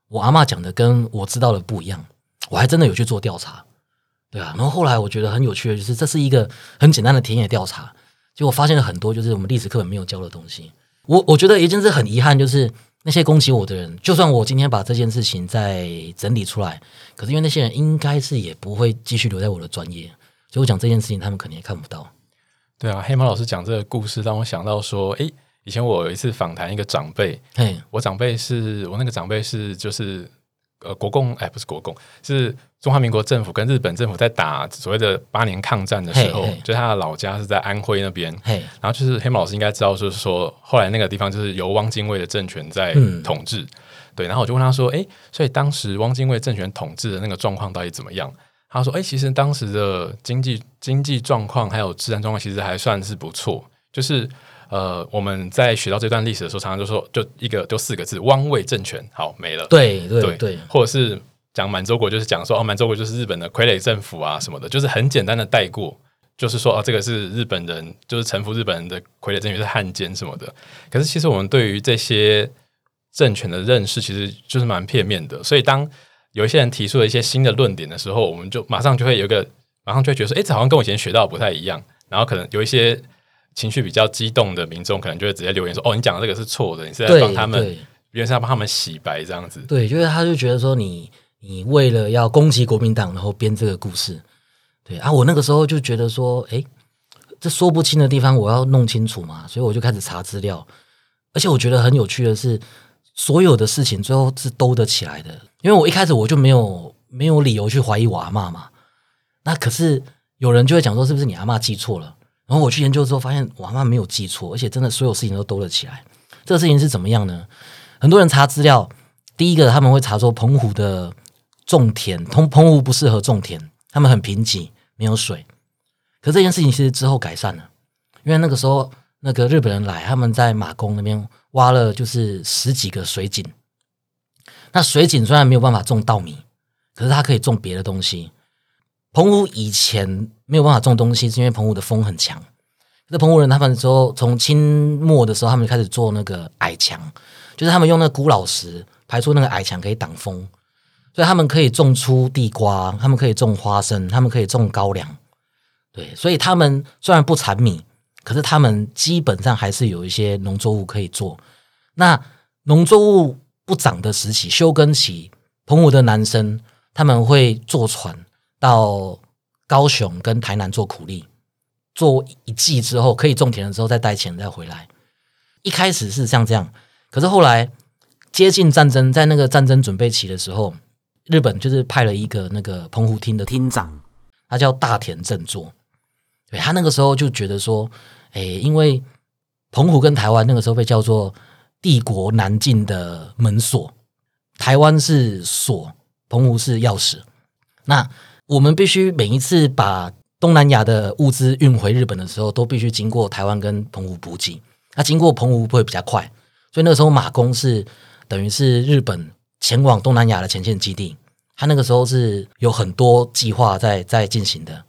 [0.08, 2.04] 我阿嬷讲的跟我知道的不一样？
[2.50, 3.64] 我还真的有去做调查，
[4.30, 4.54] 对啊。
[4.56, 7.92] 然后后来我觉得很有趣的就是，这是一个很简单的田野调查，
[8.34, 10.70] 结果发现了很多就是我们历史课本没有教的东西。
[11.06, 12.70] 我我觉得一件事很遗憾，就是
[13.06, 15.86] 那些攻击我的人，就算我今天把这件事情再
[16.16, 16.80] 整理出来，
[17.14, 20.06] 可是因为那些人应该是也不会继续留在我的专业，
[20.48, 22.10] 所以我讲这件事情，他们肯定也看不到。
[22.78, 25.30] 对啊，黑猫老师讲这个故事，让我想到说，诶，
[25.64, 30.26] 以前我有一次访谈一个长辈，嘿，我长辈是我那个长辈是就是
[30.80, 43.66] 呃国共哎不是国共是中华民国政府跟日本政府在打所谓的八年抗战的时候就他的老家是在安徽那边，嘿，然后就是黑马老师应该知道，就是说后来那个地方就是由汪精卫的政权在嗯统治，
[44.14, 48.30] 对，然后我就问他说，诶，所以当时汪精卫政权统治的那个状况到底怎么样？
[48.68, 54.28] 他说，诶，其实当时的经济经济状况还有治安状况其实还算是不错，就是
[54.68, 61.18] 呃我们在学到这段历史的时候，常常就说就一个就四个字，汪伪政权，好没了，对对对，或者是
[61.54, 65.96] 讲满洲国，就是讲说哦，满洲国就是日本的傀儡政府啊什么的，就是很简单的带过，
[66.36, 70.52] 就是说哦，这个是日本人，就是臣服日本人的傀儡政权是汉奸什么的。
[70.90, 72.50] 可是其实我们对于这些
[73.14, 75.42] 政权的认识，其实就是蛮片面的。
[75.42, 75.88] 所以当
[76.32, 79.46] 有一些人提出了一些新的论点的时候，我们就马上就会有一个，
[79.84, 81.82] 马上就会觉得说，哎，这好像跟我以前学到的不太一样。
[82.08, 83.00] 然后可能有一些
[83.54, 87.64] 情绪比较激动的民众，可能就会直接留言说，哦，你讲的这个是错的，你是在对帮他们，
[88.10, 89.60] 原来是要帮他们洗白这样子。
[89.60, 91.10] 对，就是他就觉得说你
[91.46, 94.18] 你为了要攻击国民党，然后编这个故事，
[94.82, 96.64] 对啊，我那个时候就觉得说，诶，
[97.38, 100.66] 这说不清的地方我要弄清楚嘛，所以我就开始查资料，
[101.34, 102.58] 而且我觉得很有趣的是，
[103.14, 108.70] 所有的事情最后是兜得起来的，因为我一开始我就没有没有理由去怀疑我阿嬷嘛，
[109.44, 110.02] 那可是
[110.38, 112.16] 有人就会讲说，是不是你阿嬷记错了？
[112.46, 116.02] 然后我去研究之后发现，我阿嬷没有记错，而且真的所有事情都兜得起来。
[116.46, 117.46] 这个事情是怎么样呢？
[117.98, 118.88] 很多人查资料，
[119.36, 121.12] 第一个他们会查说澎湖的
[121.66, 125.46] 种田，澎澎湖不适合种田，他们很贫瘠，没有水。
[126.20, 127.70] 可这件事情其实之后改善了，
[128.22, 133.44] 因为那个时候那个日本人来，他们在马公那边挖了就是十几个水井。
[134.72, 136.36] 那水井虽然没有办法种稻米，
[136.94, 138.30] 可是它可以种别的东西。
[139.12, 140.08] 澎湖以前
[140.46, 142.42] 没有办法种东西，是因为澎湖的风很强。
[143.08, 147.00] 那澎湖人他们之后从清末的时候，他们就开始做那个矮墙，
[147.56, 150.48] 就是他们用那个古老石排出那个矮墙可以挡风，
[151.14, 155.16] 所以他们可以种出地瓜，他们可以种花生，他们可以种高粱。
[155.92, 157.84] 对，所以他们虽然不产米，
[158.24, 161.38] 可是他们基本上还是有一些农作物可以做。
[161.94, 162.20] 那
[162.64, 165.30] 农作物不长的时期，休耕期，
[165.64, 166.58] 澎湖的男生
[166.92, 168.26] 他们会坐船
[168.58, 169.16] 到
[169.68, 171.24] 高雄跟台南做苦力，
[171.94, 174.88] 做一季之后可以种田的时候再带钱再回来。
[175.62, 176.72] 一开始是像这样，
[177.10, 177.70] 可是后来
[178.32, 180.74] 接近战争，在那个战争准备期的时候，
[181.26, 184.00] 日本就是派了一个那个澎湖厅的厅长，
[184.48, 185.72] 他叫大田正作。
[186.50, 187.90] 对他那个时候就觉得说，
[188.32, 189.02] 诶，因为
[189.70, 191.34] 澎湖跟台湾那个时候被叫做
[191.80, 193.92] 帝国南进的门锁，
[194.58, 195.92] 台湾是锁，
[196.28, 197.20] 澎湖是钥匙。
[197.86, 198.08] 那
[198.46, 204.60] 我们必须每一次把东南亚的物资运回日本的时候，都必须经过台湾跟澎湖补给。
[204.94, 206.30] 那经过澎湖会比较快，
[206.70, 207.84] 所以那个时候马公是
[208.28, 209.30] 等于是日本
[209.64, 211.16] 前往东南亚的前线基地。
[211.56, 214.84] 他那个时候是有很多计划在在进行的。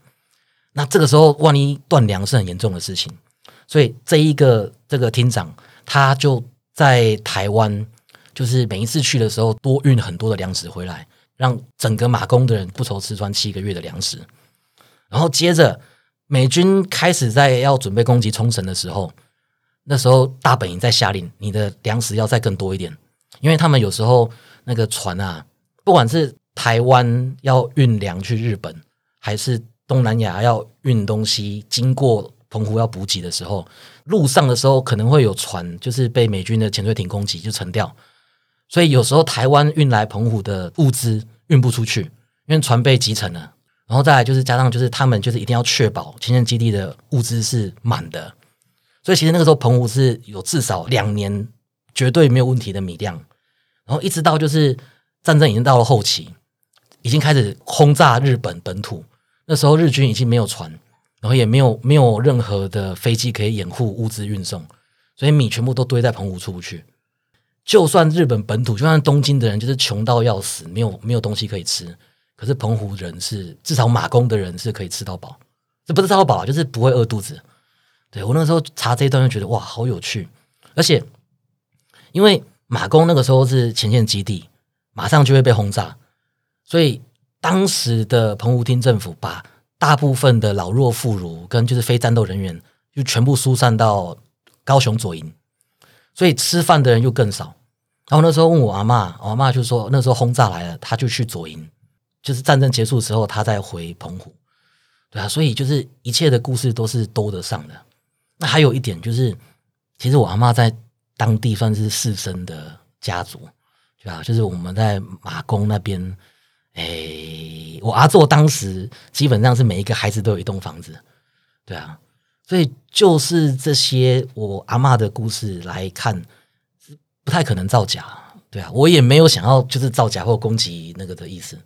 [0.73, 3.09] 那这个时候，万一断粮是很严重的事情，
[3.67, 7.87] 所以这一个这个厅长他就在台湾，
[8.33, 11.07] 就是每一次去的时候多运很多的粮食回来，
[11.37, 14.19] 让整个马工的人不愁吃穿七个月的粮食。
[15.07, 15.79] 然后接着
[16.27, 19.09] 美军开始在要准备攻击冲绳的时候，
[19.83, 22.91] 那时候大本营在下令，你的粮食要再更多一点，
[23.39, 24.29] 因为他们有时候
[24.65, 25.45] 那个船啊，
[25.83, 28.75] 不管是台湾要运粮去日本，
[29.19, 33.65] 还是东南亚要运东西经过澎湖要补给的时候，
[34.05, 37.95] 路上的时候可能会有船就是被美军的潜水艇攻击就沉掉，
[38.69, 42.01] 所以有时候台湾运来澎湖的物资运不出去，
[42.47, 43.51] 因为船被击沉了。
[43.87, 48.33] 然后再来就是加上就是他们就是一定要确保前线基地的物资是满的，
[49.03, 51.47] 所以其实那个时候澎湖是有至少两年
[51.93, 53.23] 绝对没有问题的米量，
[53.85, 54.77] 然后一直到就是
[55.23, 56.29] 战争已经到了后期，
[57.01, 59.03] 已经开始轰炸日本本土，
[59.45, 60.69] 那时候日军已经没有船，
[61.21, 64.65] 然后也没有没有任何的飞机可以掩护物资运送，
[65.15, 66.83] 所以米全部都堆在澎湖出不去。
[67.63, 71.95] 就算日本本土，就算东京的人就是穷到要死，没有没有东西可以吃。
[72.35, 75.39] 可是澎湖人是至少马工的人是可以吃到饱，
[75.85, 77.41] 这不是吃到饱，就是不会饿肚子。
[78.11, 80.27] 对我那时候查这一段就觉得哇，好有趣，
[80.75, 81.03] 而且
[82.11, 84.49] 因为马公那个时候是前线基地，
[84.93, 85.97] 马上就会被轰炸，
[86.63, 87.01] 所以
[87.39, 89.43] 当时的澎湖厅政府把
[89.77, 92.59] 大部分的老弱妇孺跟就是非战斗人员
[92.93, 94.17] 就全部疏散到
[94.63, 95.33] 高雄左营，
[96.13, 97.55] 所以吃饭的人又更少。
[98.09, 101.69] 然后那时候问我阿妈，我阿妈就说那时候轰炸来了，他就去左营，
[102.23, 104.33] 就是战争结束之后他再回澎湖。
[105.09, 107.75] 对啊，所以就是一切的故事都是兜得上的。
[108.37, 109.35] 那还有一点就是，
[109.97, 110.75] 其实我阿妈在
[111.17, 113.39] 当地算是士绅的家族，
[114.01, 114.21] 对吧？
[114.23, 116.17] 就是我们在马公那边。
[116.77, 120.93] 哎，我阿做当时基本上是每一个孩子都有一栋房子，
[121.63, 121.97] 对啊，
[122.45, 126.21] 所以就是这些我阿妈的故事来看，
[127.23, 128.05] 不太可能造假，
[128.49, 131.57] 对啊，我也没有想要就是造假或攻击那个的意思，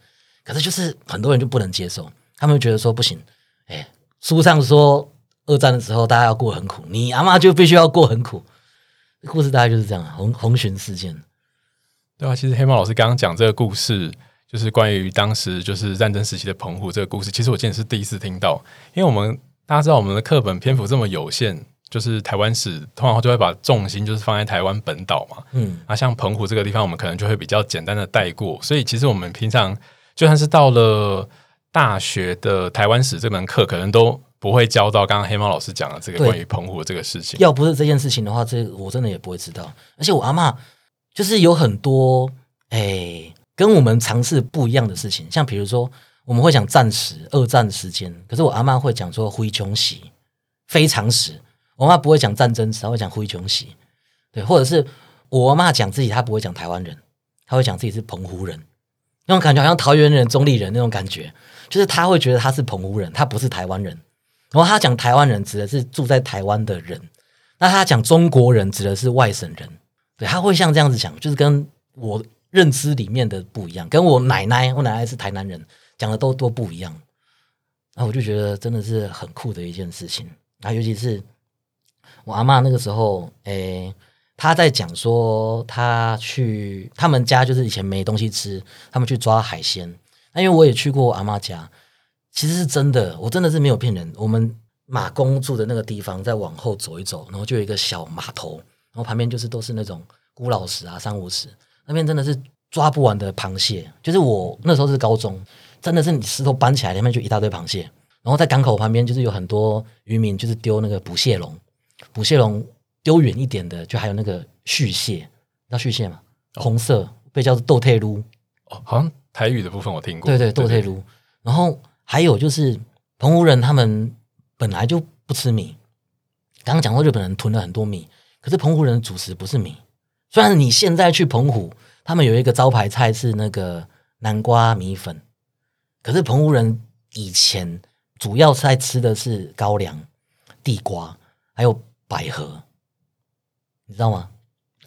[0.43, 2.07] 可是就是很多人就不能接受，
[2.37, 3.19] 他们觉得说不行，
[3.65, 3.87] 哎，
[4.21, 5.11] 书上说
[5.47, 8.45] 二战的时候大家要过很苦，你阿妈就必须要过很苦，
[9.27, 11.15] 故事大概就是这样，红红巡事件，
[12.17, 14.11] 对啊，其实黑猫老师刚刚讲这个故事。
[14.51, 18.59] 就是关于当时就是战争时期的澎湖这个故事，其实我今天是第一次听到，
[18.95, 21.55] 因为我们大家知道我们的课本篇幅这么有限，
[21.87, 29.77] 就是台湾史通常就会把重心就是放在台湾本岛嘛，嗯，啊，像澎湖这个地方，我们可能就会比较简单的带过，所以其实我们平常
[30.15, 31.29] 就算是到了
[31.71, 37.39] 大学的台湾史这门课，可能都不会教到刚刚黑猫老师讲的这个关于澎湖这个事情。
[37.39, 39.71] 要不是这件事情的话，这我真的也不会知道。
[39.97, 40.55] 而且我阿妈
[41.13, 42.29] 就是有很多
[42.69, 43.33] 哎。
[43.59, 45.91] 跟我们尝试不一样的事情，像比如说，
[46.23, 50.09] 我们会讲战时、二战时间，可是我阿妈会讲说灰穷喜
[50.69, 51.33] 非常时，
[51.75, 53.75] 我妈不会讲战争史，她会讲灰穷喜，
[54.31, 54.87] 对，或者是
[55.27, 56.97] 我阿妈讲自己，她不会讲台湾人，
[57.45, 58.57] 她会讲自己是澎湖人，
[59.25, 61.33] 那种感觉好像桃园人、中立人那种感觉，
[61.69, 63.93] 就是他会觉得他是澎湖人，他不是台湾人，
[64.51, 66.99] 然后他讲台湾人指的是住在台湾的人，
[67.57, 69.69] 那他讲中国人指的是外省人，
[70.17, 72.23] 对，他会像这样子讲，就是跟我。
[72.51, 75.63] 认知里面的不一样，跟我奶奶，我奶奶是台南人，
[75.99, 76.91] 讲的都都不一样。
[77.93, 80.27] 那我就觉得真的是很酷的一件事情。
[80.61, 81.21] 啊，尤其是
[82.23, 83.93] 我阿妈那个时候，诶，
[84.35, 89.93] 她在讲说，她去他们家就是以前没东西吃，他们去抓海鲜。
[90.33, 91.69] 那因为我也去过我阿妈家，
[92.31, 94.11] 其实是真的，我真的是没有骗人。
[94.15, 98.57] 我们马公住的那个地方，再往后走一走，然后就有一个小码头，
[98.91, 100.01] 然后旁边就是都是那种
[100.33, 101.47] 古老石啊、珊瑚石。
[101.85, 102.39] 那边真的是
[102.69, 105.43] 抓不完的螃蟹，就是我那时候是高中，
[105.81, 107.89] 真的是你石头搬起来，里面就一大堆螃蟹。
[108.21, 111.57] 然后在港口旁边，就是有很多渔民，就是丢那个捕蟹笼，
[112.11, 112.63] 捕蟹笼
[113.01, 115.27] 丢远一点的，就还有那个续蟹，知
[115.71, 116.19] 道续蟹吗？
[116.55, 118.21] 红色被叫做豆退撸，
[118.65, 120.27] 哦，好像台语的部分我听过。
[120.27, 121.01] 对对，豆退炉。
[121.43, 122.77] 然后还有就是
[123.17, 124.13] 澎湖人，他们
[124.57, 125.77] 本来就不吃米。
[126.65, 128.05] 刚刚讲过，日本人囤了很多米，
[128.41, 129.77] 可是澎湖人的主食不是米。
[130.29, 131.71] 虽然你现在去澎湖，
[132.03, 135.21] 他们有一个招牌菜是那个南瓜米粉，
[136.03, 136.81] 可是澎湖人
[137.13, 137.81] 以前
[138.17, 139.97] 主要在吃的是高粱、
[140.61, 141.17] 地瓜，
[141.53, 142.61] 还有百合，
[143.85, 144.29] 你知道吗？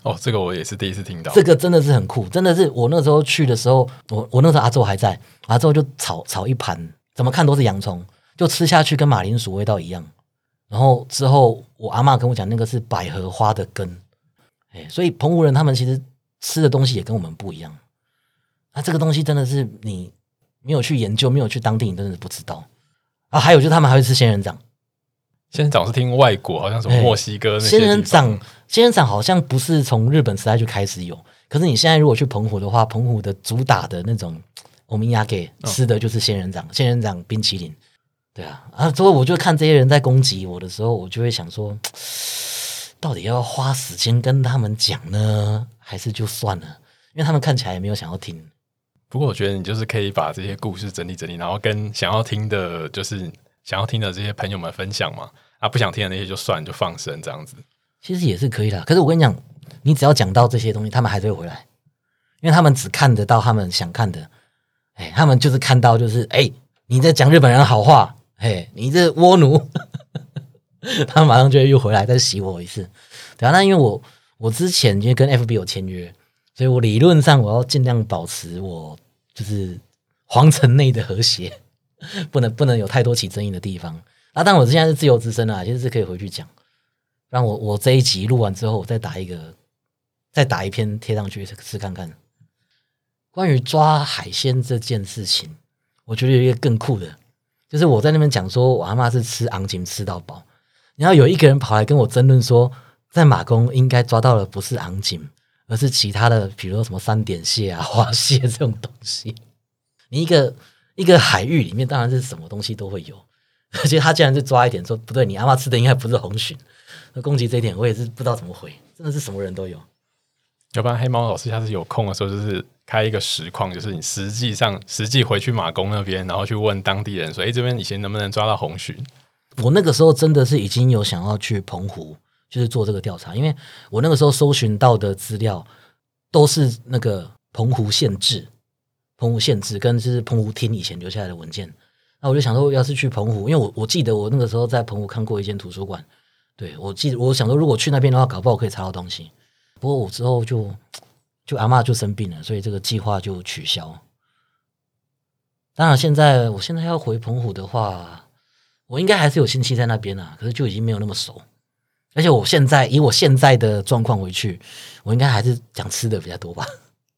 [0.03, 1.33] 哦，这个我也是第一次听到。
[1.33, 8.05] 这个真的是很酷，真的是我那时候去的时候，我我那时候阿周还在，阿周就炒炒一盘，怎么看都是洋葱，
[8.37, 10.05] 就吃下去跟马铃薯味道一样。
[10.69, 14.01] 然后之后我阿妈跟我讲，那个是百合花的根。
[14.73, 16.01] 哎，所以澎湖人他们其实
[16.41, 17.77] 吃的东西也跟我们不一样。
[18.75, 20.11] 那这个东西真的是你
[20.63, 22.65] 没有去研究，没有去当地，你真的是不知道
[23.29, 23.39] 啊。
[23.39, 24.59] 还有就是他们还会吃仙人掌。
[25.53, 28.37] 仙人掌是听外国，好像什么墨西哥那仙人掌，
[28.67, 31.17] 仙人掌好像不是从日本时代就开始有。
[31.49, 34.37] 可是你现在如果去澎湖的话，澎湖的主打的那种
[34.87, 37.73] 欧米亚给吃的就是仙人掌，仙人掌冰淇淋。
[38.35, 41.79] 对啊，啊，之后我就看这些人在攻击我的时候，我就会想说。
[42.99, 46.67] 到底要花时间跟他们讲呢，还是就算了？
[47.15, 48.41] 因为他们看起来也没有想要听。
[49.09, 53.29] 不过我觉得你就是可以把这些故事整理整理，然后跟想要听的，就是
[53.65, 55.29] 想要听的这些朋友们分享嘛。
[55.63, 57.55] 啊，不想听的那些就算，就放生这样子。
[58.01, 58.83] 其实也是可以的。
[58.83, 59.33] 可是我跟你讲，
[59.83, 61.65] 你只要讲到这些东西，他们还是会回来，
[62.41, 64.29] 因为他们只看得到他们想看的。
[64.95, 66.51] 哎，他们就是看到就是哎，
[66.89, 69.69] 你在讲日本人好话，哎，你这倭奴。
[71.07, 72.91] 他马上就会又回来再洗我一次，
[73.39, 73.53] 对啊。
[73.53, 74.03] 那因为我
[74.39, 76.13] 我之前因为跟 FB 有签约，
[76.57, 78.99] 所以我理论上我要尽量保持我
[79.33, 79.79] 就是
[80.25, 81.57] 皇城内的和谐，
[82.33, 84.03] 不能不能有太多起争议的地方。
[84.33, 86.49] 啊，但我现在是自由之身啊，其实是可以回去讲。
[87.29, 89.55] 让我我这一集录完之后，我再打一个，
[90.33, 92.13] 再打一篇贴上去试看看。
[93.31, 95.57] 关于抓海鲜这件事情，
[96.05, 97.17] 我觉得有一个更酷的，
[97.69, 100.43] 就是我在那边讲说我阿妈是吃昂金吃到饱。
[100.95, 102.71] 然后有一个人跑来跟我争论说，
[103.11, 105.27] 在马公应该抓到的不是昂锦，
[105.67, 109.35] 而是其他的，比如说什么三点蟹啊、花蟹这种东西。
[110.11, 110.55] 你一个
[110.95, 113.17] 一个海域里面当然是什么东西都会有，
[113.83, 116.57] 而且他竟然就抓一点说不对，你阿妈吃的应该不是红鲟，
[117.15, 119.81] 那攻击这一点我也是不知道怎么回，真的是什么人都有。
[120.75, 128.97] 要不然黑猫老师下次有空的时候，就是开一个实况，就是你实际上实际回去马公那边，然后去问当地人说：“哎，这边以前能不能抓到红鲟？”
[129.63, 132.17] 我那个时候真的是已经有想要去澎湖，
[132.49, 133.55] 就是做这个调查，因为
[133.91, 135.63] 我那个时候搜寻到的资料
[136.31, 138.49] 都是那个澎湖县志、
[139.19, 141.71] 澎湖县志跟就是澎湖厅以前留下来的文件。
[142.23, 146.03] 那我就想说，要是去澎湖，因为我我记得我那个时候在澎湖看过一间图书馆，
[146.57, 149.33] 对我记得我想说，如果去那边的话，搞不好可以查到东西。
[149.81, 150.73] 不过我之后就
[151.45, 154.01] 就阿妈就生病了，所以这个计划就取消。
[155.75, 158.27] 当然，现在我现在要回澎湖的话，
[158.87, 161.43] 我应该还是有亲戚在那边啊，可是就已经没有那么熟。
[162.15, 164.61] 而且我现在以我现在的状况回去，
[165.03, 166.65] 我应该还是讲吃的比较多吧，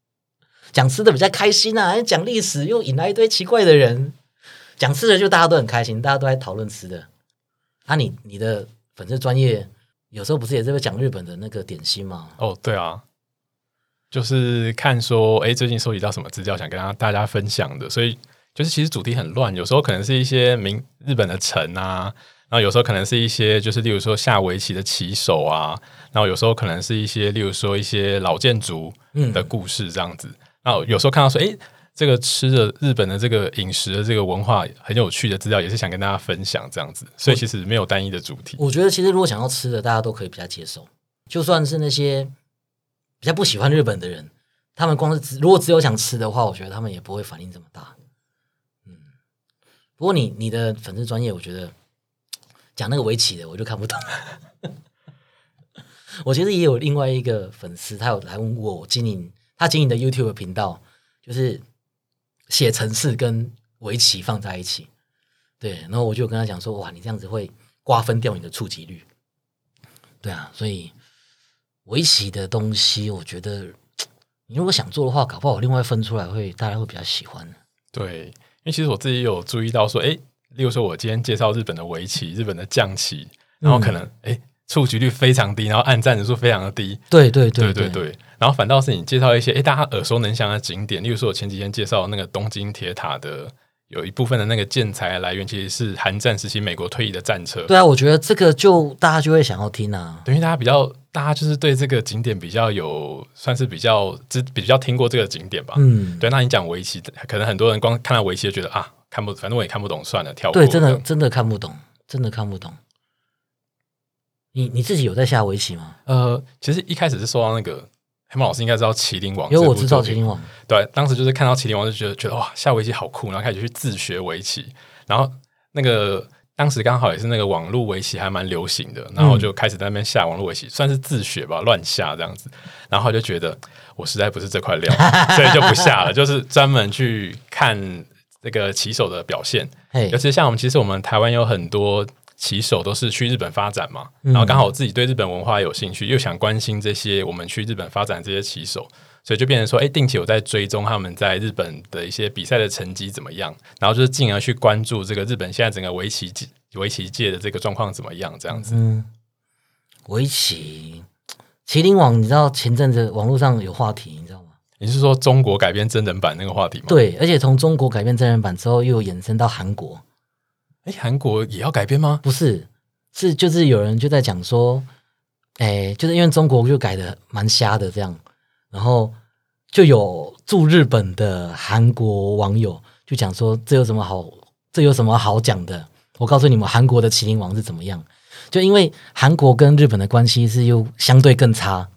[0.72, 2.00] 讲吃的比较开心啊。
[2.00, 4.14] 讲历史又引来一堆奇怪的人，
[4.84, 7.06] 讲吃的就大家都很开心，大家都在讨论吃的。
[7.86, 9.66] 啊，你你的粉丝专业。
[10.10, 12.28] 有时候不是也是会讲日本的那个点心吗？
[12.36, 13.02] 哦，对啊，
[14.10, 17.88] 就是看说，哎，最近收集到什么资料，想跟大家分享的。
[17.88, 18.16] 所以
[18.54, 22.14] 就是其实主题很乱，有时候可能是一些名日本的城啊，
[22.48, 25.74] 然后有时候可能是一些就是例如说下围棋的棋手啊，
[26.12, 28.92] 然后有时候可能是一些例如说一些老建筑
[29.32, 30.28] 的故事这样子。
[30.62, 31.56] 然后有时候看到说，哎。
[31.94, 38.56] 这个吃的日本的这个饮食的这个文化很有趣的资料，也是想跟大家分享这样子，所以其实没有单一的主题。
[38.58, 40.88] 我觉得其实如果想要吃的，大家都可以比较接受。
[41.28, 42.24] 就算是那些
[43.20, 44.28] 比较不喜欢日本的人，
[44.74, 47.94] 他们光是如果只有想吃的话，我觉得他们也不会反应这么大。
[48.86, 48.96] 嗯，
[49.94, 51.70] 不过你你的粉丝专业，我觉得
[52.74, 53.96] 讲那个围棋的，我就看不懂。
[56.26, 60.82] 我其实也有另外一个粉丝，他有来问过我经营他经营的 YouTube 频道，
[61.22, 61.60] 就是。
[62.54, 63.50] 写程式跟
[63.80, 64.86] 围棋放在一起，
[65.58, 67.50] 对，然后我就跟他讲说：“哇，你这样子会
[67.82, 69.04] 瓜分掉你的触及率。”
[70.22, 70.92] 对啊，所以
[71.86, 73.64] 围棋的东西，我觉得
[74.46, 77.52] 你如果想做的话，搞不好另外分出来会大家会比较喜欢。
[77.90, 80.10] 对，因为其实我自己有注意到说，哎，
[80.50, 83.26] 例如说我今天介绍日本的围棋、日本的将棋，
[83.58, 86.98] 然后可能哎触及率非常低，然后按赞人数非常的低。
[87.10, 88.16] 对对对对对。
[88.38, 93.48] 然后反倒是你介绍一些诶大家耳熟能详的景点，例如说我前几天介绍那个东京铁塔的，
[93.88, 97.62] 有一部分的那个建材来源其实是韩战时期美国退役的战车。
[97.66, 105.74] 对啊，我觉得这个就大家就会想要听啊，等于大家比较，大家就是对这个景点比较有，算是比较知比较听过这个景点吧。
[105.78, 110.60] 嗯，对，那你讲围棋，可能很多人光看到围棋就觉得啊，看不，反正我也看不懂，算了，跳过。
[110.60, 111.74] 对，真的真的看不懂，
[112.08, 112.72] 真的看不懂。
[114.54, 115.94] 你你自己有在下围棋吗？
[116.06, 117.86] 呃，其实一开始是说到那个。
[118.26, 120.36] 黑猫老师应该知道《麒麟王》，因为我知道《麒麟王》。
[120.66, 124.66] 对，当时就是看到《麒麟王》就觉得觉得哇，下围棋好酷，然后开始去自学围棋。
[125.06, 125.30] 然后
[125.70, 126.26] 那个
[126.56, 132.50] 当时刚好也是那个网络围棋还蛮流行的，然后就开始在那边下网络围棋，算是自学吧，乱下这样子。
[132.88, 133.56] 然后就觉得
[133.94, 134.92] 我实在不是这块料，
[135.36, 137.78] 所以就不下了，就是专门去看
[138.42, 139.68] 那个棋手的表现。
[140.10, 142.04] 尤其像我们，其实我们台湾有很多。
[142.44, 148.86] 棋手都是去日本发展嘛，然后刚好我自己对日本文化有兴趣，又想关心这些我们去日本发展这些棋手，
[149.22, 158.74] 所以就变成说，哎，定期我在追踪他们在日本的一些比赛的成绩怎么样，然后就是进而去关注这个日本现在整个围棋界围棋界的这个状况怎么样，这样子。
[158.74, 159.06] 嗯，
[160.08, 161.02] 围棋
[161.66, 164.48] 麒麟网，你知道前阵子网络上有话题，你知道吗？
[164.78, 166.84] 你是说中国改编真人版那个话题吗？
[166.88, 169.98] 对，而且从中国改编真人版之后，又衍生到韩国。
[170.84, 172.20] 哎，韩国也要改编吗？
[172.22, 172.66] 不是，
[173.14, 174.82] 是就是有人就在讲说，
[175.56, 178.14] 哎，就是因为中国就改的蛮瞎的这样，
[178.70, 179.12] 然后
[179.70, 184.26] 就有驻日本的韩国网友就讲说，这有什么好，
[184.72, 185.88] 这有什么好讲的？
[186.18, 188.04] 我告诉你们，韩国的麒麟王是怎么样？
[188.50, 191.88] 就因为韩国跟日本的关系是又相对更差，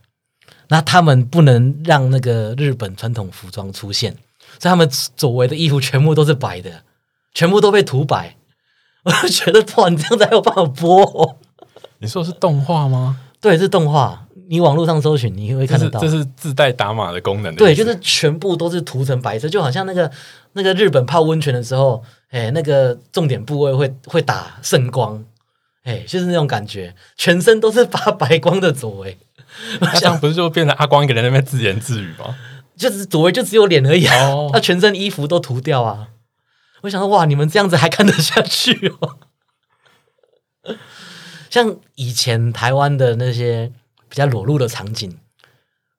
[0.69, 4.13] 那他们不能让那个日本传统服装出现，
[4.59, 6.83] 所以他们周围的衣服全部都是白的，
[7.33, 8.36] 全部都被涂白。
[9.04, 11.38] 我就觉得哇，你这样才有办法播。
[12.00, 13.18] 你说的是动画吗？
[13.39, 14.24] 对，是动画。
[14.50, 16.00] 你网络上搜寻，你会看得到。
[16.00, 17.54] 这是自带打码的功能。
[17.56, 20.10] 对，就是全部都是涂成白色，就好像那个
[20.54, 25.22] 那个日本泡温泉的时候，哎，那个重点部位会会打圣光，
[25.84, 29.18] 哎，就是那种感觉，全身都是发白光的左为。
[29.82, 32.34] 那这样不是就变成阿光一个人在那边自言自语吗？
[32.78, 36.08] 就是左为就只有脸而已啊，他 全身衣服都涂掉啊。
[36.82, 39.17] 我想说，哇，你们这样子还看得下去哦？
[41.49, 43.71] 像以前台湾的那些
[44.09, 45.17] 比较裸露的场景，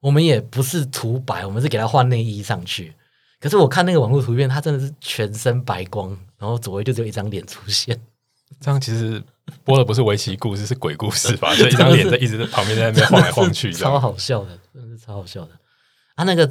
[0.00, 2.94] 我们也不是涂白，我们是给他换内衣上去。
[3.40, 7.98] 可是我看那个网络图片，他真的是全身白光，然后左位就只有一张脸出现，
[8.60, 9.22] 这样其实
[9.64, 11.54] 播的不是围棋故事，是鬼故事吧？
[11.56, 13.98] 就一张脸在一直在旁边在那边晃来晃去，超。
[13.98, 15.50] 好笑的，真的是超好笑的。
[16.16, 16.50] 啊，那个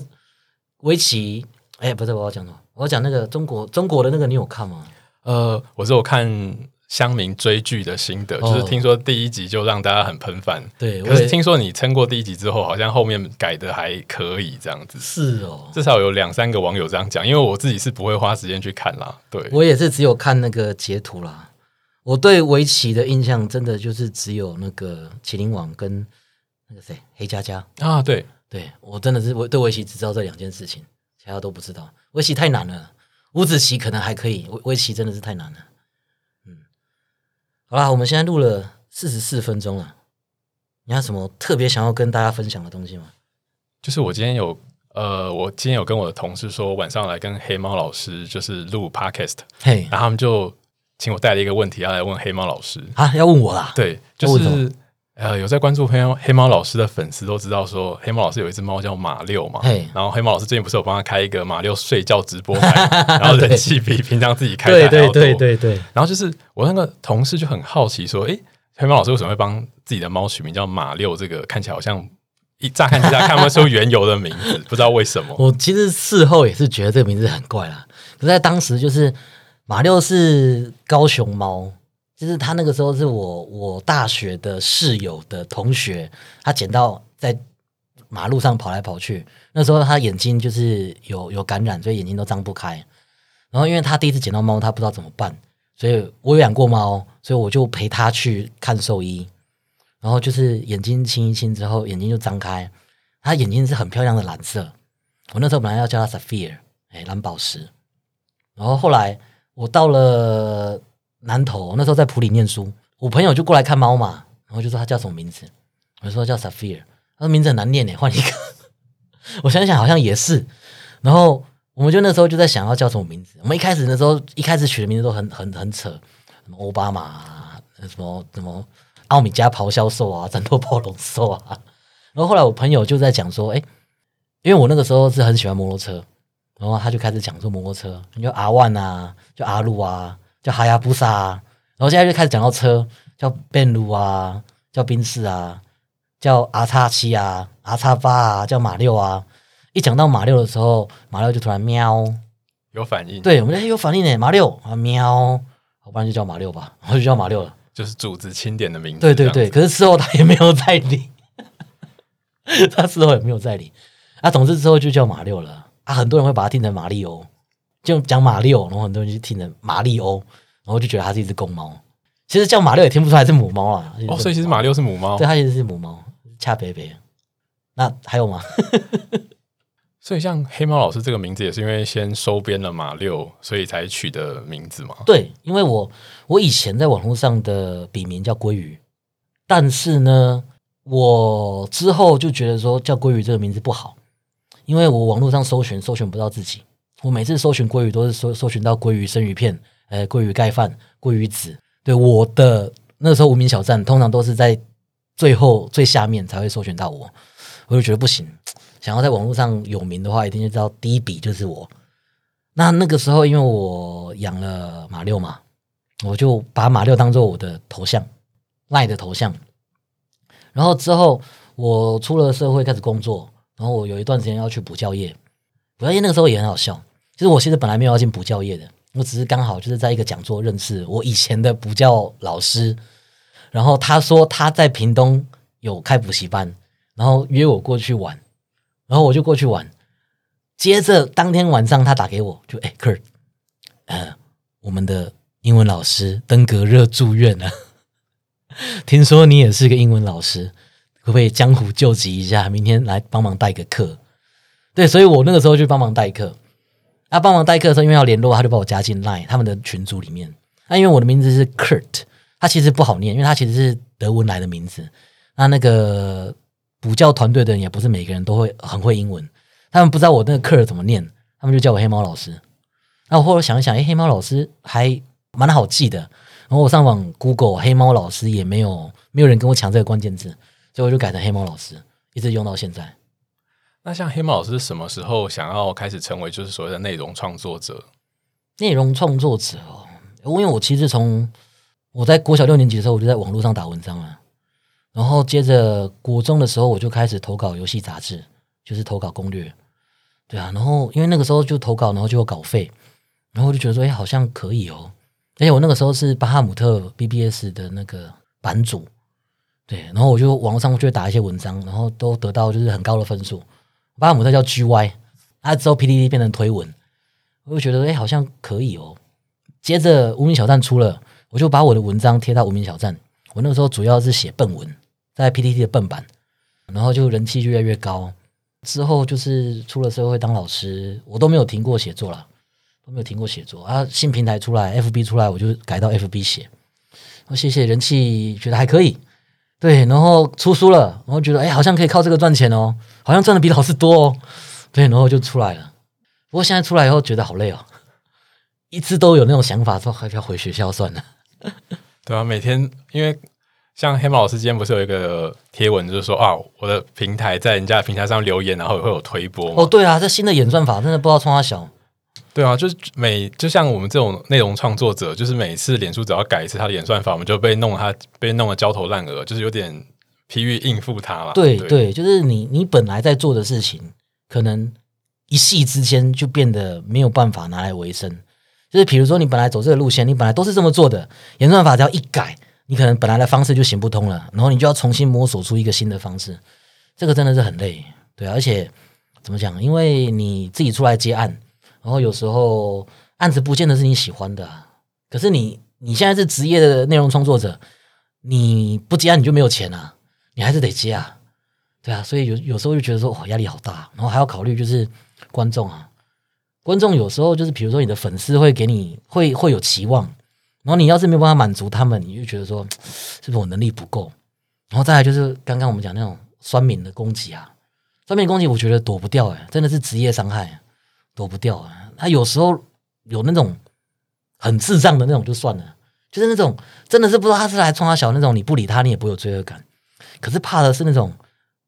[0.79, 1.45] 围棋，
[1.77, 2.57] 哎，不是我要讲什么？
[2.73, 4.85] 我要讲那个中国中国的那个，你有看吗？
[5.23, 6.57] 呃，我是我看
[6.87, 14.97] 乡民追剧的心得，哦就是听说第一集就让大家很喷饭，对，我可是听说你撑过第一集之后，好像后面改的还可以这样子。
[14.99, 19.17] 是哦，至少有两三个网友这样讲，因为我自己是不会花时间去看啦。
[19.29, 21.51] 对，我也是只有看那个截图啦。
[22.03, 26.07] 我对围棋的印象真的就是只有那个麒麟王跟
[26.69, 27.61] 那个谁黑佳佳。
[27.79, 30.81] 啊，对，对我真的是我对围棋只知道这两件事情，
[31.27, 31.93] 其他都不知道。
[32.11, 32.93] 围棋太难了，
[33.33, 35.57] 五子棋可能还可以，围围棋真的是太难了。
[36.45, 36.57] 嗯，
[37.65, 39.95] 好啦，我们现在录了四十四分钟了，
[40.85, 43.11] 你有什么特别想要跟大家分享的东西吗？
[43.81, 44.57] 就是我今天有
[44.93, 50.55] 呃，我今天有跟我的同事说晚上来跟黑猫老师就是录 podcast，嘿，然后他们就
[50.97, 52.81] 请我带了一个问题要来问黑猫老师。
[52.95, 53.73] 啊，要问我啦？
[53.75, 54.71] 对，就是
[55.17, 62.87] 呃，有在关注黑猫黑猫老师的粉丝都知道说，黑猫老师有一只猫叫马六嘛嘿，然后黑猫老师最近不是有帮他开一个马六睡觉直播台，
[63.19, 65.13] 然后人气比平常自己开的对还要多。
[65.13, 68.39] 对对对对，然后就是我那个同事就很好奇说，诶，
[68.75, 71.17] 黑猫老师为什么会帮自己的猫取名叫马六？
[71.17, 72.07] 这个看起来好像
[72.59, 75.35] 一乍看之下看不出缘由的名字，不知道为什么。
[75.39, 77.87] 我其实事后也是觉得这个名字很怪啦，
[78.19, 79.11] 可是在当时就是
[79.65, 81.71] 马六是高雄猫，
[82.17, 86.11] 就是他那个时候是我我大学的室友的同学，
[86.41, 87.37] 他捡到在
[88.09, 92.83] 马路上跑来跑去，那时候他眼睛就是有有感染，所以眼睛都张不开。
[93.51, 95.37] 然后因为他第一次捡到猫，他不知道怎么办，
[95.75, 99.27] 所以我有养过猫，所以我就陪他去看兽医。
[99.99, 102.69] 然后就是眼睛亲一亲之后，眼睛就张开，
[103.21, 104.71] 他眼睛是很漂亮的蓝色。
[105.33, 106.57] 我那时候本来要叫他 Sapphire，
[106.89, 107.67] 哎，蓝宝石。
[108.55, 109.19] 然后后来
[109.53, 110.81] 我到了
[111.27, 115.45] 南投，那时候在普里念书，我朋友就过来看猫嘛，然后就说他叫什么名字，
[116.01, 116.79] 我就说叫 Saphir，
[117.17, 118.31] 他说名字很难念呢，换一个。
[119.43, 120.45] 我想想好像也是，
[121.01, 123.37] 然后我们就那时候就在想要叫什么名字。
[123.43, 125.89] 我们一开始那时候，一开始取的名字都很很很扯，
[126.45, 128.65] 什么奥巴马、啊，什么什么
[129.09, 131.59] 奥米加咆哮兽啊，战斗暴龙兽啊。
[132.13, 133.61] 然后后来我朋友就在讲说，哎，
[134.43, 136.01] 因为我那个时候是很喜欢摩托车，
[136.57, 140.17] 然后他就开始讲说摩托车，你就 R One 啊，就阿路啊，
[140.47, 141.41] 叫哈亚布萨啊，
[141.75, 142.87] 然后现在就开始讲到车，
[143.17, 144.41] 叫变路啊，
[144.71, 145.61] 叫宾士啊，
[146.21, 149.25] 叫 R 叉七啊，R 叉八啊，叫马六啊。
[149.73, 152.01] 一讲到马六的时候，马六就突然喵，
[152.71, 155.37] 有反应，，对我们就哎有反应呢，马六啊喵，
[155.81, 157.53] 好，不然就叫马六吧，然后就叫马六了。
[157.73, 159.01] 就是主子钦点的名字。
[159.01, 161.09] 对对对，可是事后他也没有再理，
[162.73, 163.73] 他事后也没有再理。
[164.21, 167.25] 啊，总之之后就叫马六了啊，很多人会把它听成马里欧，
[167.87, 170.21] 就讲马六，然后很多人就听成马里欧，
[170.65, 171.73] 然后就觉得它是一只公猫。
[172.27, 173.95] 其实叫马六也听不出来是母猫啊。
[174.09, 176.03] 哦，所以其实马六是母猫对，，它其实是母猫，
[176.37, 176.91] 恰北北。
[177.75, 178.41] 那还有吗？
[180.01, 184.93] 所以像黑猫老师这个名字也是因为先收编了马六，所以才取的名字嘛。
[185.05, 185.89] 对，因为我
[186.27, 188.77] 我以前在网络上的笔名叫鲑鱼，
[189.47, 190.43] 但是呢，
[190.83, 193.95] 我之后就觉得说叫鲑鱼这个名字不好，
[194.65, 196.63] 因为我网络上搜寻搜寻不到自己，
[197.03, 199.57] 我每次搜寻鲑鱼都是搜搜寻到鲑鱼生鱼片、
[199.89, 201.57] 呃鲑鱼盖饭、鲑鱼子。
[201.83, 204.59] 对我的那时候无名小站通常都是在
[205.15, 207.09] 最后最下面才会搜寻到我，
[207.67, 208.27] 我就觉得不行，
[208.81, 211.69] 想要在网络上有名的话，一定就知道第一笔就是我。
[212.53, 215.39] 那那个时候，因为我养了马六嘛，
[216.03, 218.03] 我就把马六当做我的头像，
[218.69, 219.33] 赖的头像。
[220.51, 221.21] 然后之后
[221.55, 225.15] 我出了社会开始工作，然后我有一段时间要去补教业，
[225.77, 226.81] 补教业那个时候也很好笑。
[227.17, 232.77] 其实我其实本来没有要进补教业的，我只是刚好就是在一个讲座认识我以前的补教老师，
[233.49, 235.25] 然后他说他在屏东
[235.61, 236.55] 有开补习班，
[236.93, 238.19] 然后约我过去玩，
[238.85, 239.67] 然后我就过去玩。
[240.57, 243.01] 接着当天晚上他打给我，就哎，Kurt，
[243.85, 244.15] 呃，
[244.61, 245.11] 我们的
[245.41, 247.49] 英文老师登革热住院了，
[248.85, 250.51] 听说你也是个英文老师，
[251.01, 252.47] 可不可以江湖救急一下？
[252.47, 253.97] 明天来帮忙代个课。
[254.75, 256.35] 对，所以我那个时候就帮忙代课。
[257.09, 260.33] 那帮忙代课的时候，因为要联络，他就把我加进 Line 他们的群组里面。
[260.67, 262.03] 那因为我的名字是 Kurt，
[262.39, 264.87] 他其实不好念，因为他其实是德文来的名字。
[265.35, 266.33] 那那个
[266.81, 269.27] 补教团队的人也不是每个人都会很会英文，
[269.71, 272.39] 他们不知道我那个 Kurt 怎么念，他们就叫我黑猫老师。
[273.09, 275.01] 那我后来想一想，哎，黑猫老师还
[275.31, 275.99] 蛮好记的。
[275.99, 280.29] 然后我上网 Google 黑猫老师，也没有没有人跟我抢这个关键字，
[280.73, 281.75] 所以我就改成黑猫老师，
[282.13, 282.93] 一直用到现在。
[283.87, 287.85] 那像黑猫老师什么时候想要开始成为就是所谓的内容创作者？
[288.57, 289.87] 内容创作者哦，
[290.25, 291.31] 因为我其实从
[291.93, 294.19] 我在国小六年级的时候，我就在网络上打文章了，
[294.91, 298.25] 然后接着国中的时候，我就开始投稿游戏杂志，
[298.65, 299.53] 就是投稿攻略，
[300.27, 302.69] 对啊，然后因为那个时候就投稿，然后就有稿费，
[303.31, 304.91] 然后我就觉得说，哎，好像可以哦，
[305.39, 308.85] 而且我那个时候是巴哈姆特 BBS 的那个版主，
[309.65, 313.41] 对，然后我就网络上就会打一些文章，然后都得到就是很高的分数，
[313.99, 314.91] 巴姆特叫 GY，
[315.41, 316.73] 啊之后 PDD 变成推文。
[317.45, 318.95] 我就觉得哎，好像可以哦。
[319.61, 322.95] 接着无名小站出了，我就把我的文章贴到无名小站。
[323.33, 324.75] 我那个时候主要是写笨文，
[325.15, 326.05] 在 PPT 的笨版，
[326.67, 328.11] 然后就人气就越来越高。
[328.63, 332.27] 之后就是出了社会当老师，我都没有停过写作了，
[332.85, 333.87] 都没有停过写作啊。
[333.89, 336.49] 新平台出来，FB 出来，我就改到 FB 写。
[337.27, 338.97] 我谢谢人气，觉得还可以。
[339.59, 344.15] 对，然后出书了，然后觉得哎，好像可以靠这个赚钱哦，好像赚的比老师多哦。
[344.71, 345.71] 对，然后就出来了。
[346.29, 347.57] 不过现在出来以后觉得好累哦，
[348.69, 351.03] 一直都有那种想法，说还是要回学校算了。
[352.05, 353.17] 对啊，每天因为
[353.75, 359.51] 像黑猫老师今天不是有一个贴文，就是说啊，我的平台在人家的平台上留言，然后也会有推播。
[359.55, 361.67] 哦，对啊，这新的演算法真的不知道冲他小。
[362.33, 369.85] 对啊，就是每就像我们这种内容创作者，就是每次脸书只要改一次它的演算法，我们就被弄他被弄得焦头烂额，就是有点
[370.27, 371.33] 疲于应付他了。
[371.33, 373.81] 对对，就是你你本来在做的事情，
[374.29, 374.71] 可能。
[375.29, 378.09] 一夕之间就变得没有办法拿来维生，
[378.71, 381.09] 就是比如说你本来走这个路线，你本来都是这么做的，
[381.39, 382.33] 演算法只要一改，
[382.67, 386.39] 你可能本来的方式就行不通了，然后你就要重新摸索出一个新的方式，
[386.95, 387.83] 这个真的是很累，
[388.15, 388.71] 对，而且
[389.21, 389.61] 怎么讲？
[389.61, 391.37] 因为你自己出来接案，
[391.87, 392.85] 然后有时候
[393.15, 394.49] 案子不见得是你喜欢的，
[395.09, 397.57] 可是你你现在是职业的内容创作者，
[398.23, 399.95] 你不接案你就没有钱啊，
[400.33, 401.17] 你还是得接啊，
[401.81, 404.85] 对啊，所以有有时候就觉得说哇压力好大，然后还要考虑就是。
[405.31, 405.89] 观众啊，
[406.61, 410.03] 观众有时候就是，比如说你的粉丝会给你会会有期望，
[410.61, 414.11] 然后你要是没有办法满足他们，你就觉得说 是不是我能力不够？
[414.69, 417.51] 然后再来就是刚刚我们讲那种酸敏的攻击啊，
[418.05, 420.59] 酸敏攻击我觉得躲不掉哎，真的是职业伤害，
[421.17, 421.91] 躲不掉啊。
[421.97, 422.63] 他有时候
[423.03, 423.57] 有那种
[424.37, 425.75] 很智障的那种就算了，
[426.09, 426.55] 就是那种
[426.87, 429.65] 真的是不知道他是来冲他小那种，你不理他你也不会有罪恶感，
[430.21, 431.11] 可是怕的是那种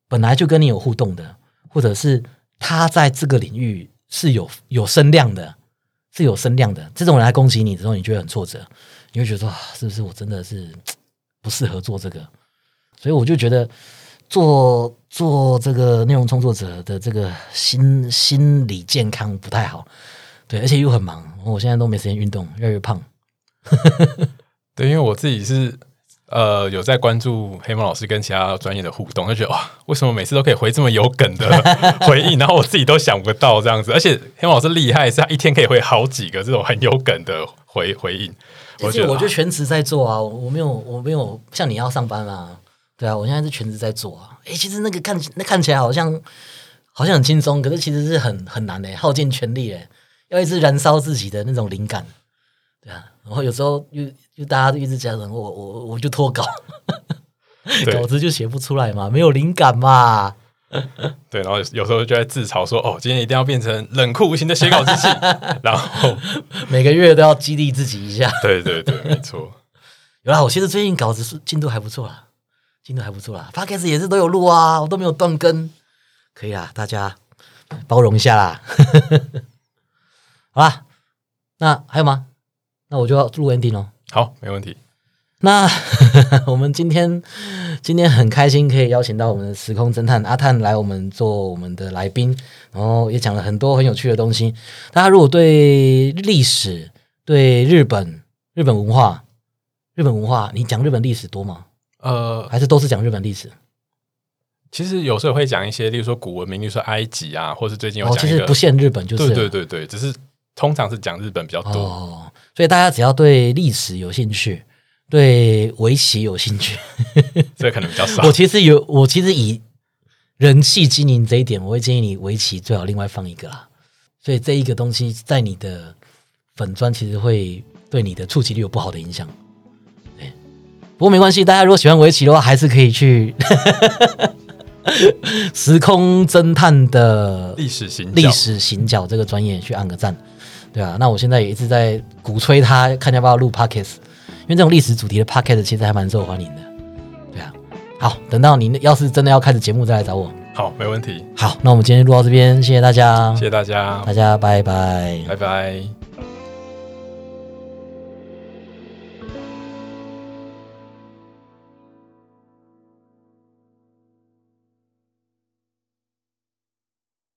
[0.07, 1.35] 本来就跟你有互动的，
[1.67, 2.23] 或者是。
[2.61, 5.55] 他在这个领域是有有声量的，
[6.11, 6.91] 是有声量的。
[6.93, 8.59] 这种人来攻击你之后，你觉得很挫折，
[9.13, 10.69] 你会觉得说，是不是我真的是
[11.41, 12.19] 不适合做这个？
[12.97, 13.65] 所以我就觉得
[14.29, 19.85] 做做这个内容创作者的这个心心理健康不太好。
[20.47, 23.01] 对，而且又很忙，我现在都没时间运动，越来越胖。
[24.75, 25.77] 对，因为我自己是。
[26.31, 31.49] 呃，有在关注黑猫老师跟其他专业的互动，就觉得哇，为什么每次都可以回这么有梗的
[32.05, 32.37] 回应？
[32.37, 38.31] 然后我自己都想不到这样子，而且黑猫老师厉害，是他一天可以回好几个这种很有梗的回回应。
[38.81, 42.59] 我觉得我就全职在做啊，我没有我没有像你要上班啊，
[42.99, 44.37] 对啊，我现在是全职在做啊。
[44.45, 46.21] 哎，其实那个看那看起来好像
[46.91, 49.89] 好像很轻松，可是其实是很很难的，耗尽全力哎，
[50.27, 52.05] 要一直燃烧自己的那种灵感，
[52.83, 53.05] 对啊。
[53.25, 54.03] 然后有时候又
[54.35, 56.43] 又大家都一直讲，我我我就脱稿，
[57.93, 60.35] 稿子就写不出来嘛，没有灵感嘛。
[61.29, 65.07] 对，然后有时候就在自嘲说：“哦，今天一定要变成冷酷无情的写稿机器。
[65.63, 66.15] ”然后
[66.67, 68.31] 每个月都要激励自己一下。
[68.43, 69.51] 对对对，没错。
[70.21, 72.25] 有啦，我其实最近稿子是进度还不错啦，
[72.89, 73.51] 进度还不错啦。
[73.53, 75.69] p o d c a s 也是都有录啊，我都没有断更，
[76.33, 77.15] 可以啦，大家
[77.87, 78.59] 包容一下啦。
[80.49, 80.85] 好啦，
[81.59, 82.25] 那还有吗？
[82.87, 83.89] 那我就要录 ending 哦。
[84.09, 84.75] 好，没问题。
[85.41, 85.69] 那
[86.49, 87.21] 我们今天
[87.83, 92.35] 今天很开心，可以邀请到我们的时空侦探阿探来我们做我们的来宾，
[92.71, 94.55] 然后也讲了很多很有趣的东西。
[94.91, 96.89] 大家如果对历史、
[97.23, 98.23] 对日本、
[98.55, 99.25] 日本文化、
[99.93, 101.67] 日本文化，你讲日本历史多吗？
[101.99, 103.51] 呃，还是都是讲日本历史？
[104.71, 110.15] 其实有时候会讲一些，例如说古文明，例如说埃及啊，或是最近有讲其实不限日本，就是对对对对，只是
[110.55, 112.31] 通常是讲日本比较多。
[112.55, 114.63] 所以大家只要对历史有兴趣，
[115.09, 116.77] 对围棋有兴趣，
[117.57, 118.23] 这可能比较少。
[118.27, 119.59] 我其实有，我其实以
[120.37, 123.67] 人气经营这一点，我会建议你围棋最好另外放一个啦。
[124.21, 125.95] 所以这一个东西在你的
[126.55, 129.27] 粉砖其实会对你的触及率有不好的影响。
[130.99, 133.33] 对，不过没关系，大家如果喜欢围棋的话，还是可以去
[135.55, 140.13] 时空侦探的历史行历史行脚这个专业去按个赞。
[140.73, 143.95] 对啊，那我现在也一直在鼓吹他，看要不要录 podcast，
[144.27, 146.61] 因为这种历史主题的 podcast 其实还蛮受欢迎的。
[147.31, 147.51] 对啊，
[147.99, 150.29] 好，等到你要是真的要开始节目再来找我。
[150.53, 155.21] 好，没问题，好，那我们今天就录到这边，谢谢大家，谢谢大家，大家拜拜。
[155.27, 155.98] 拜拜。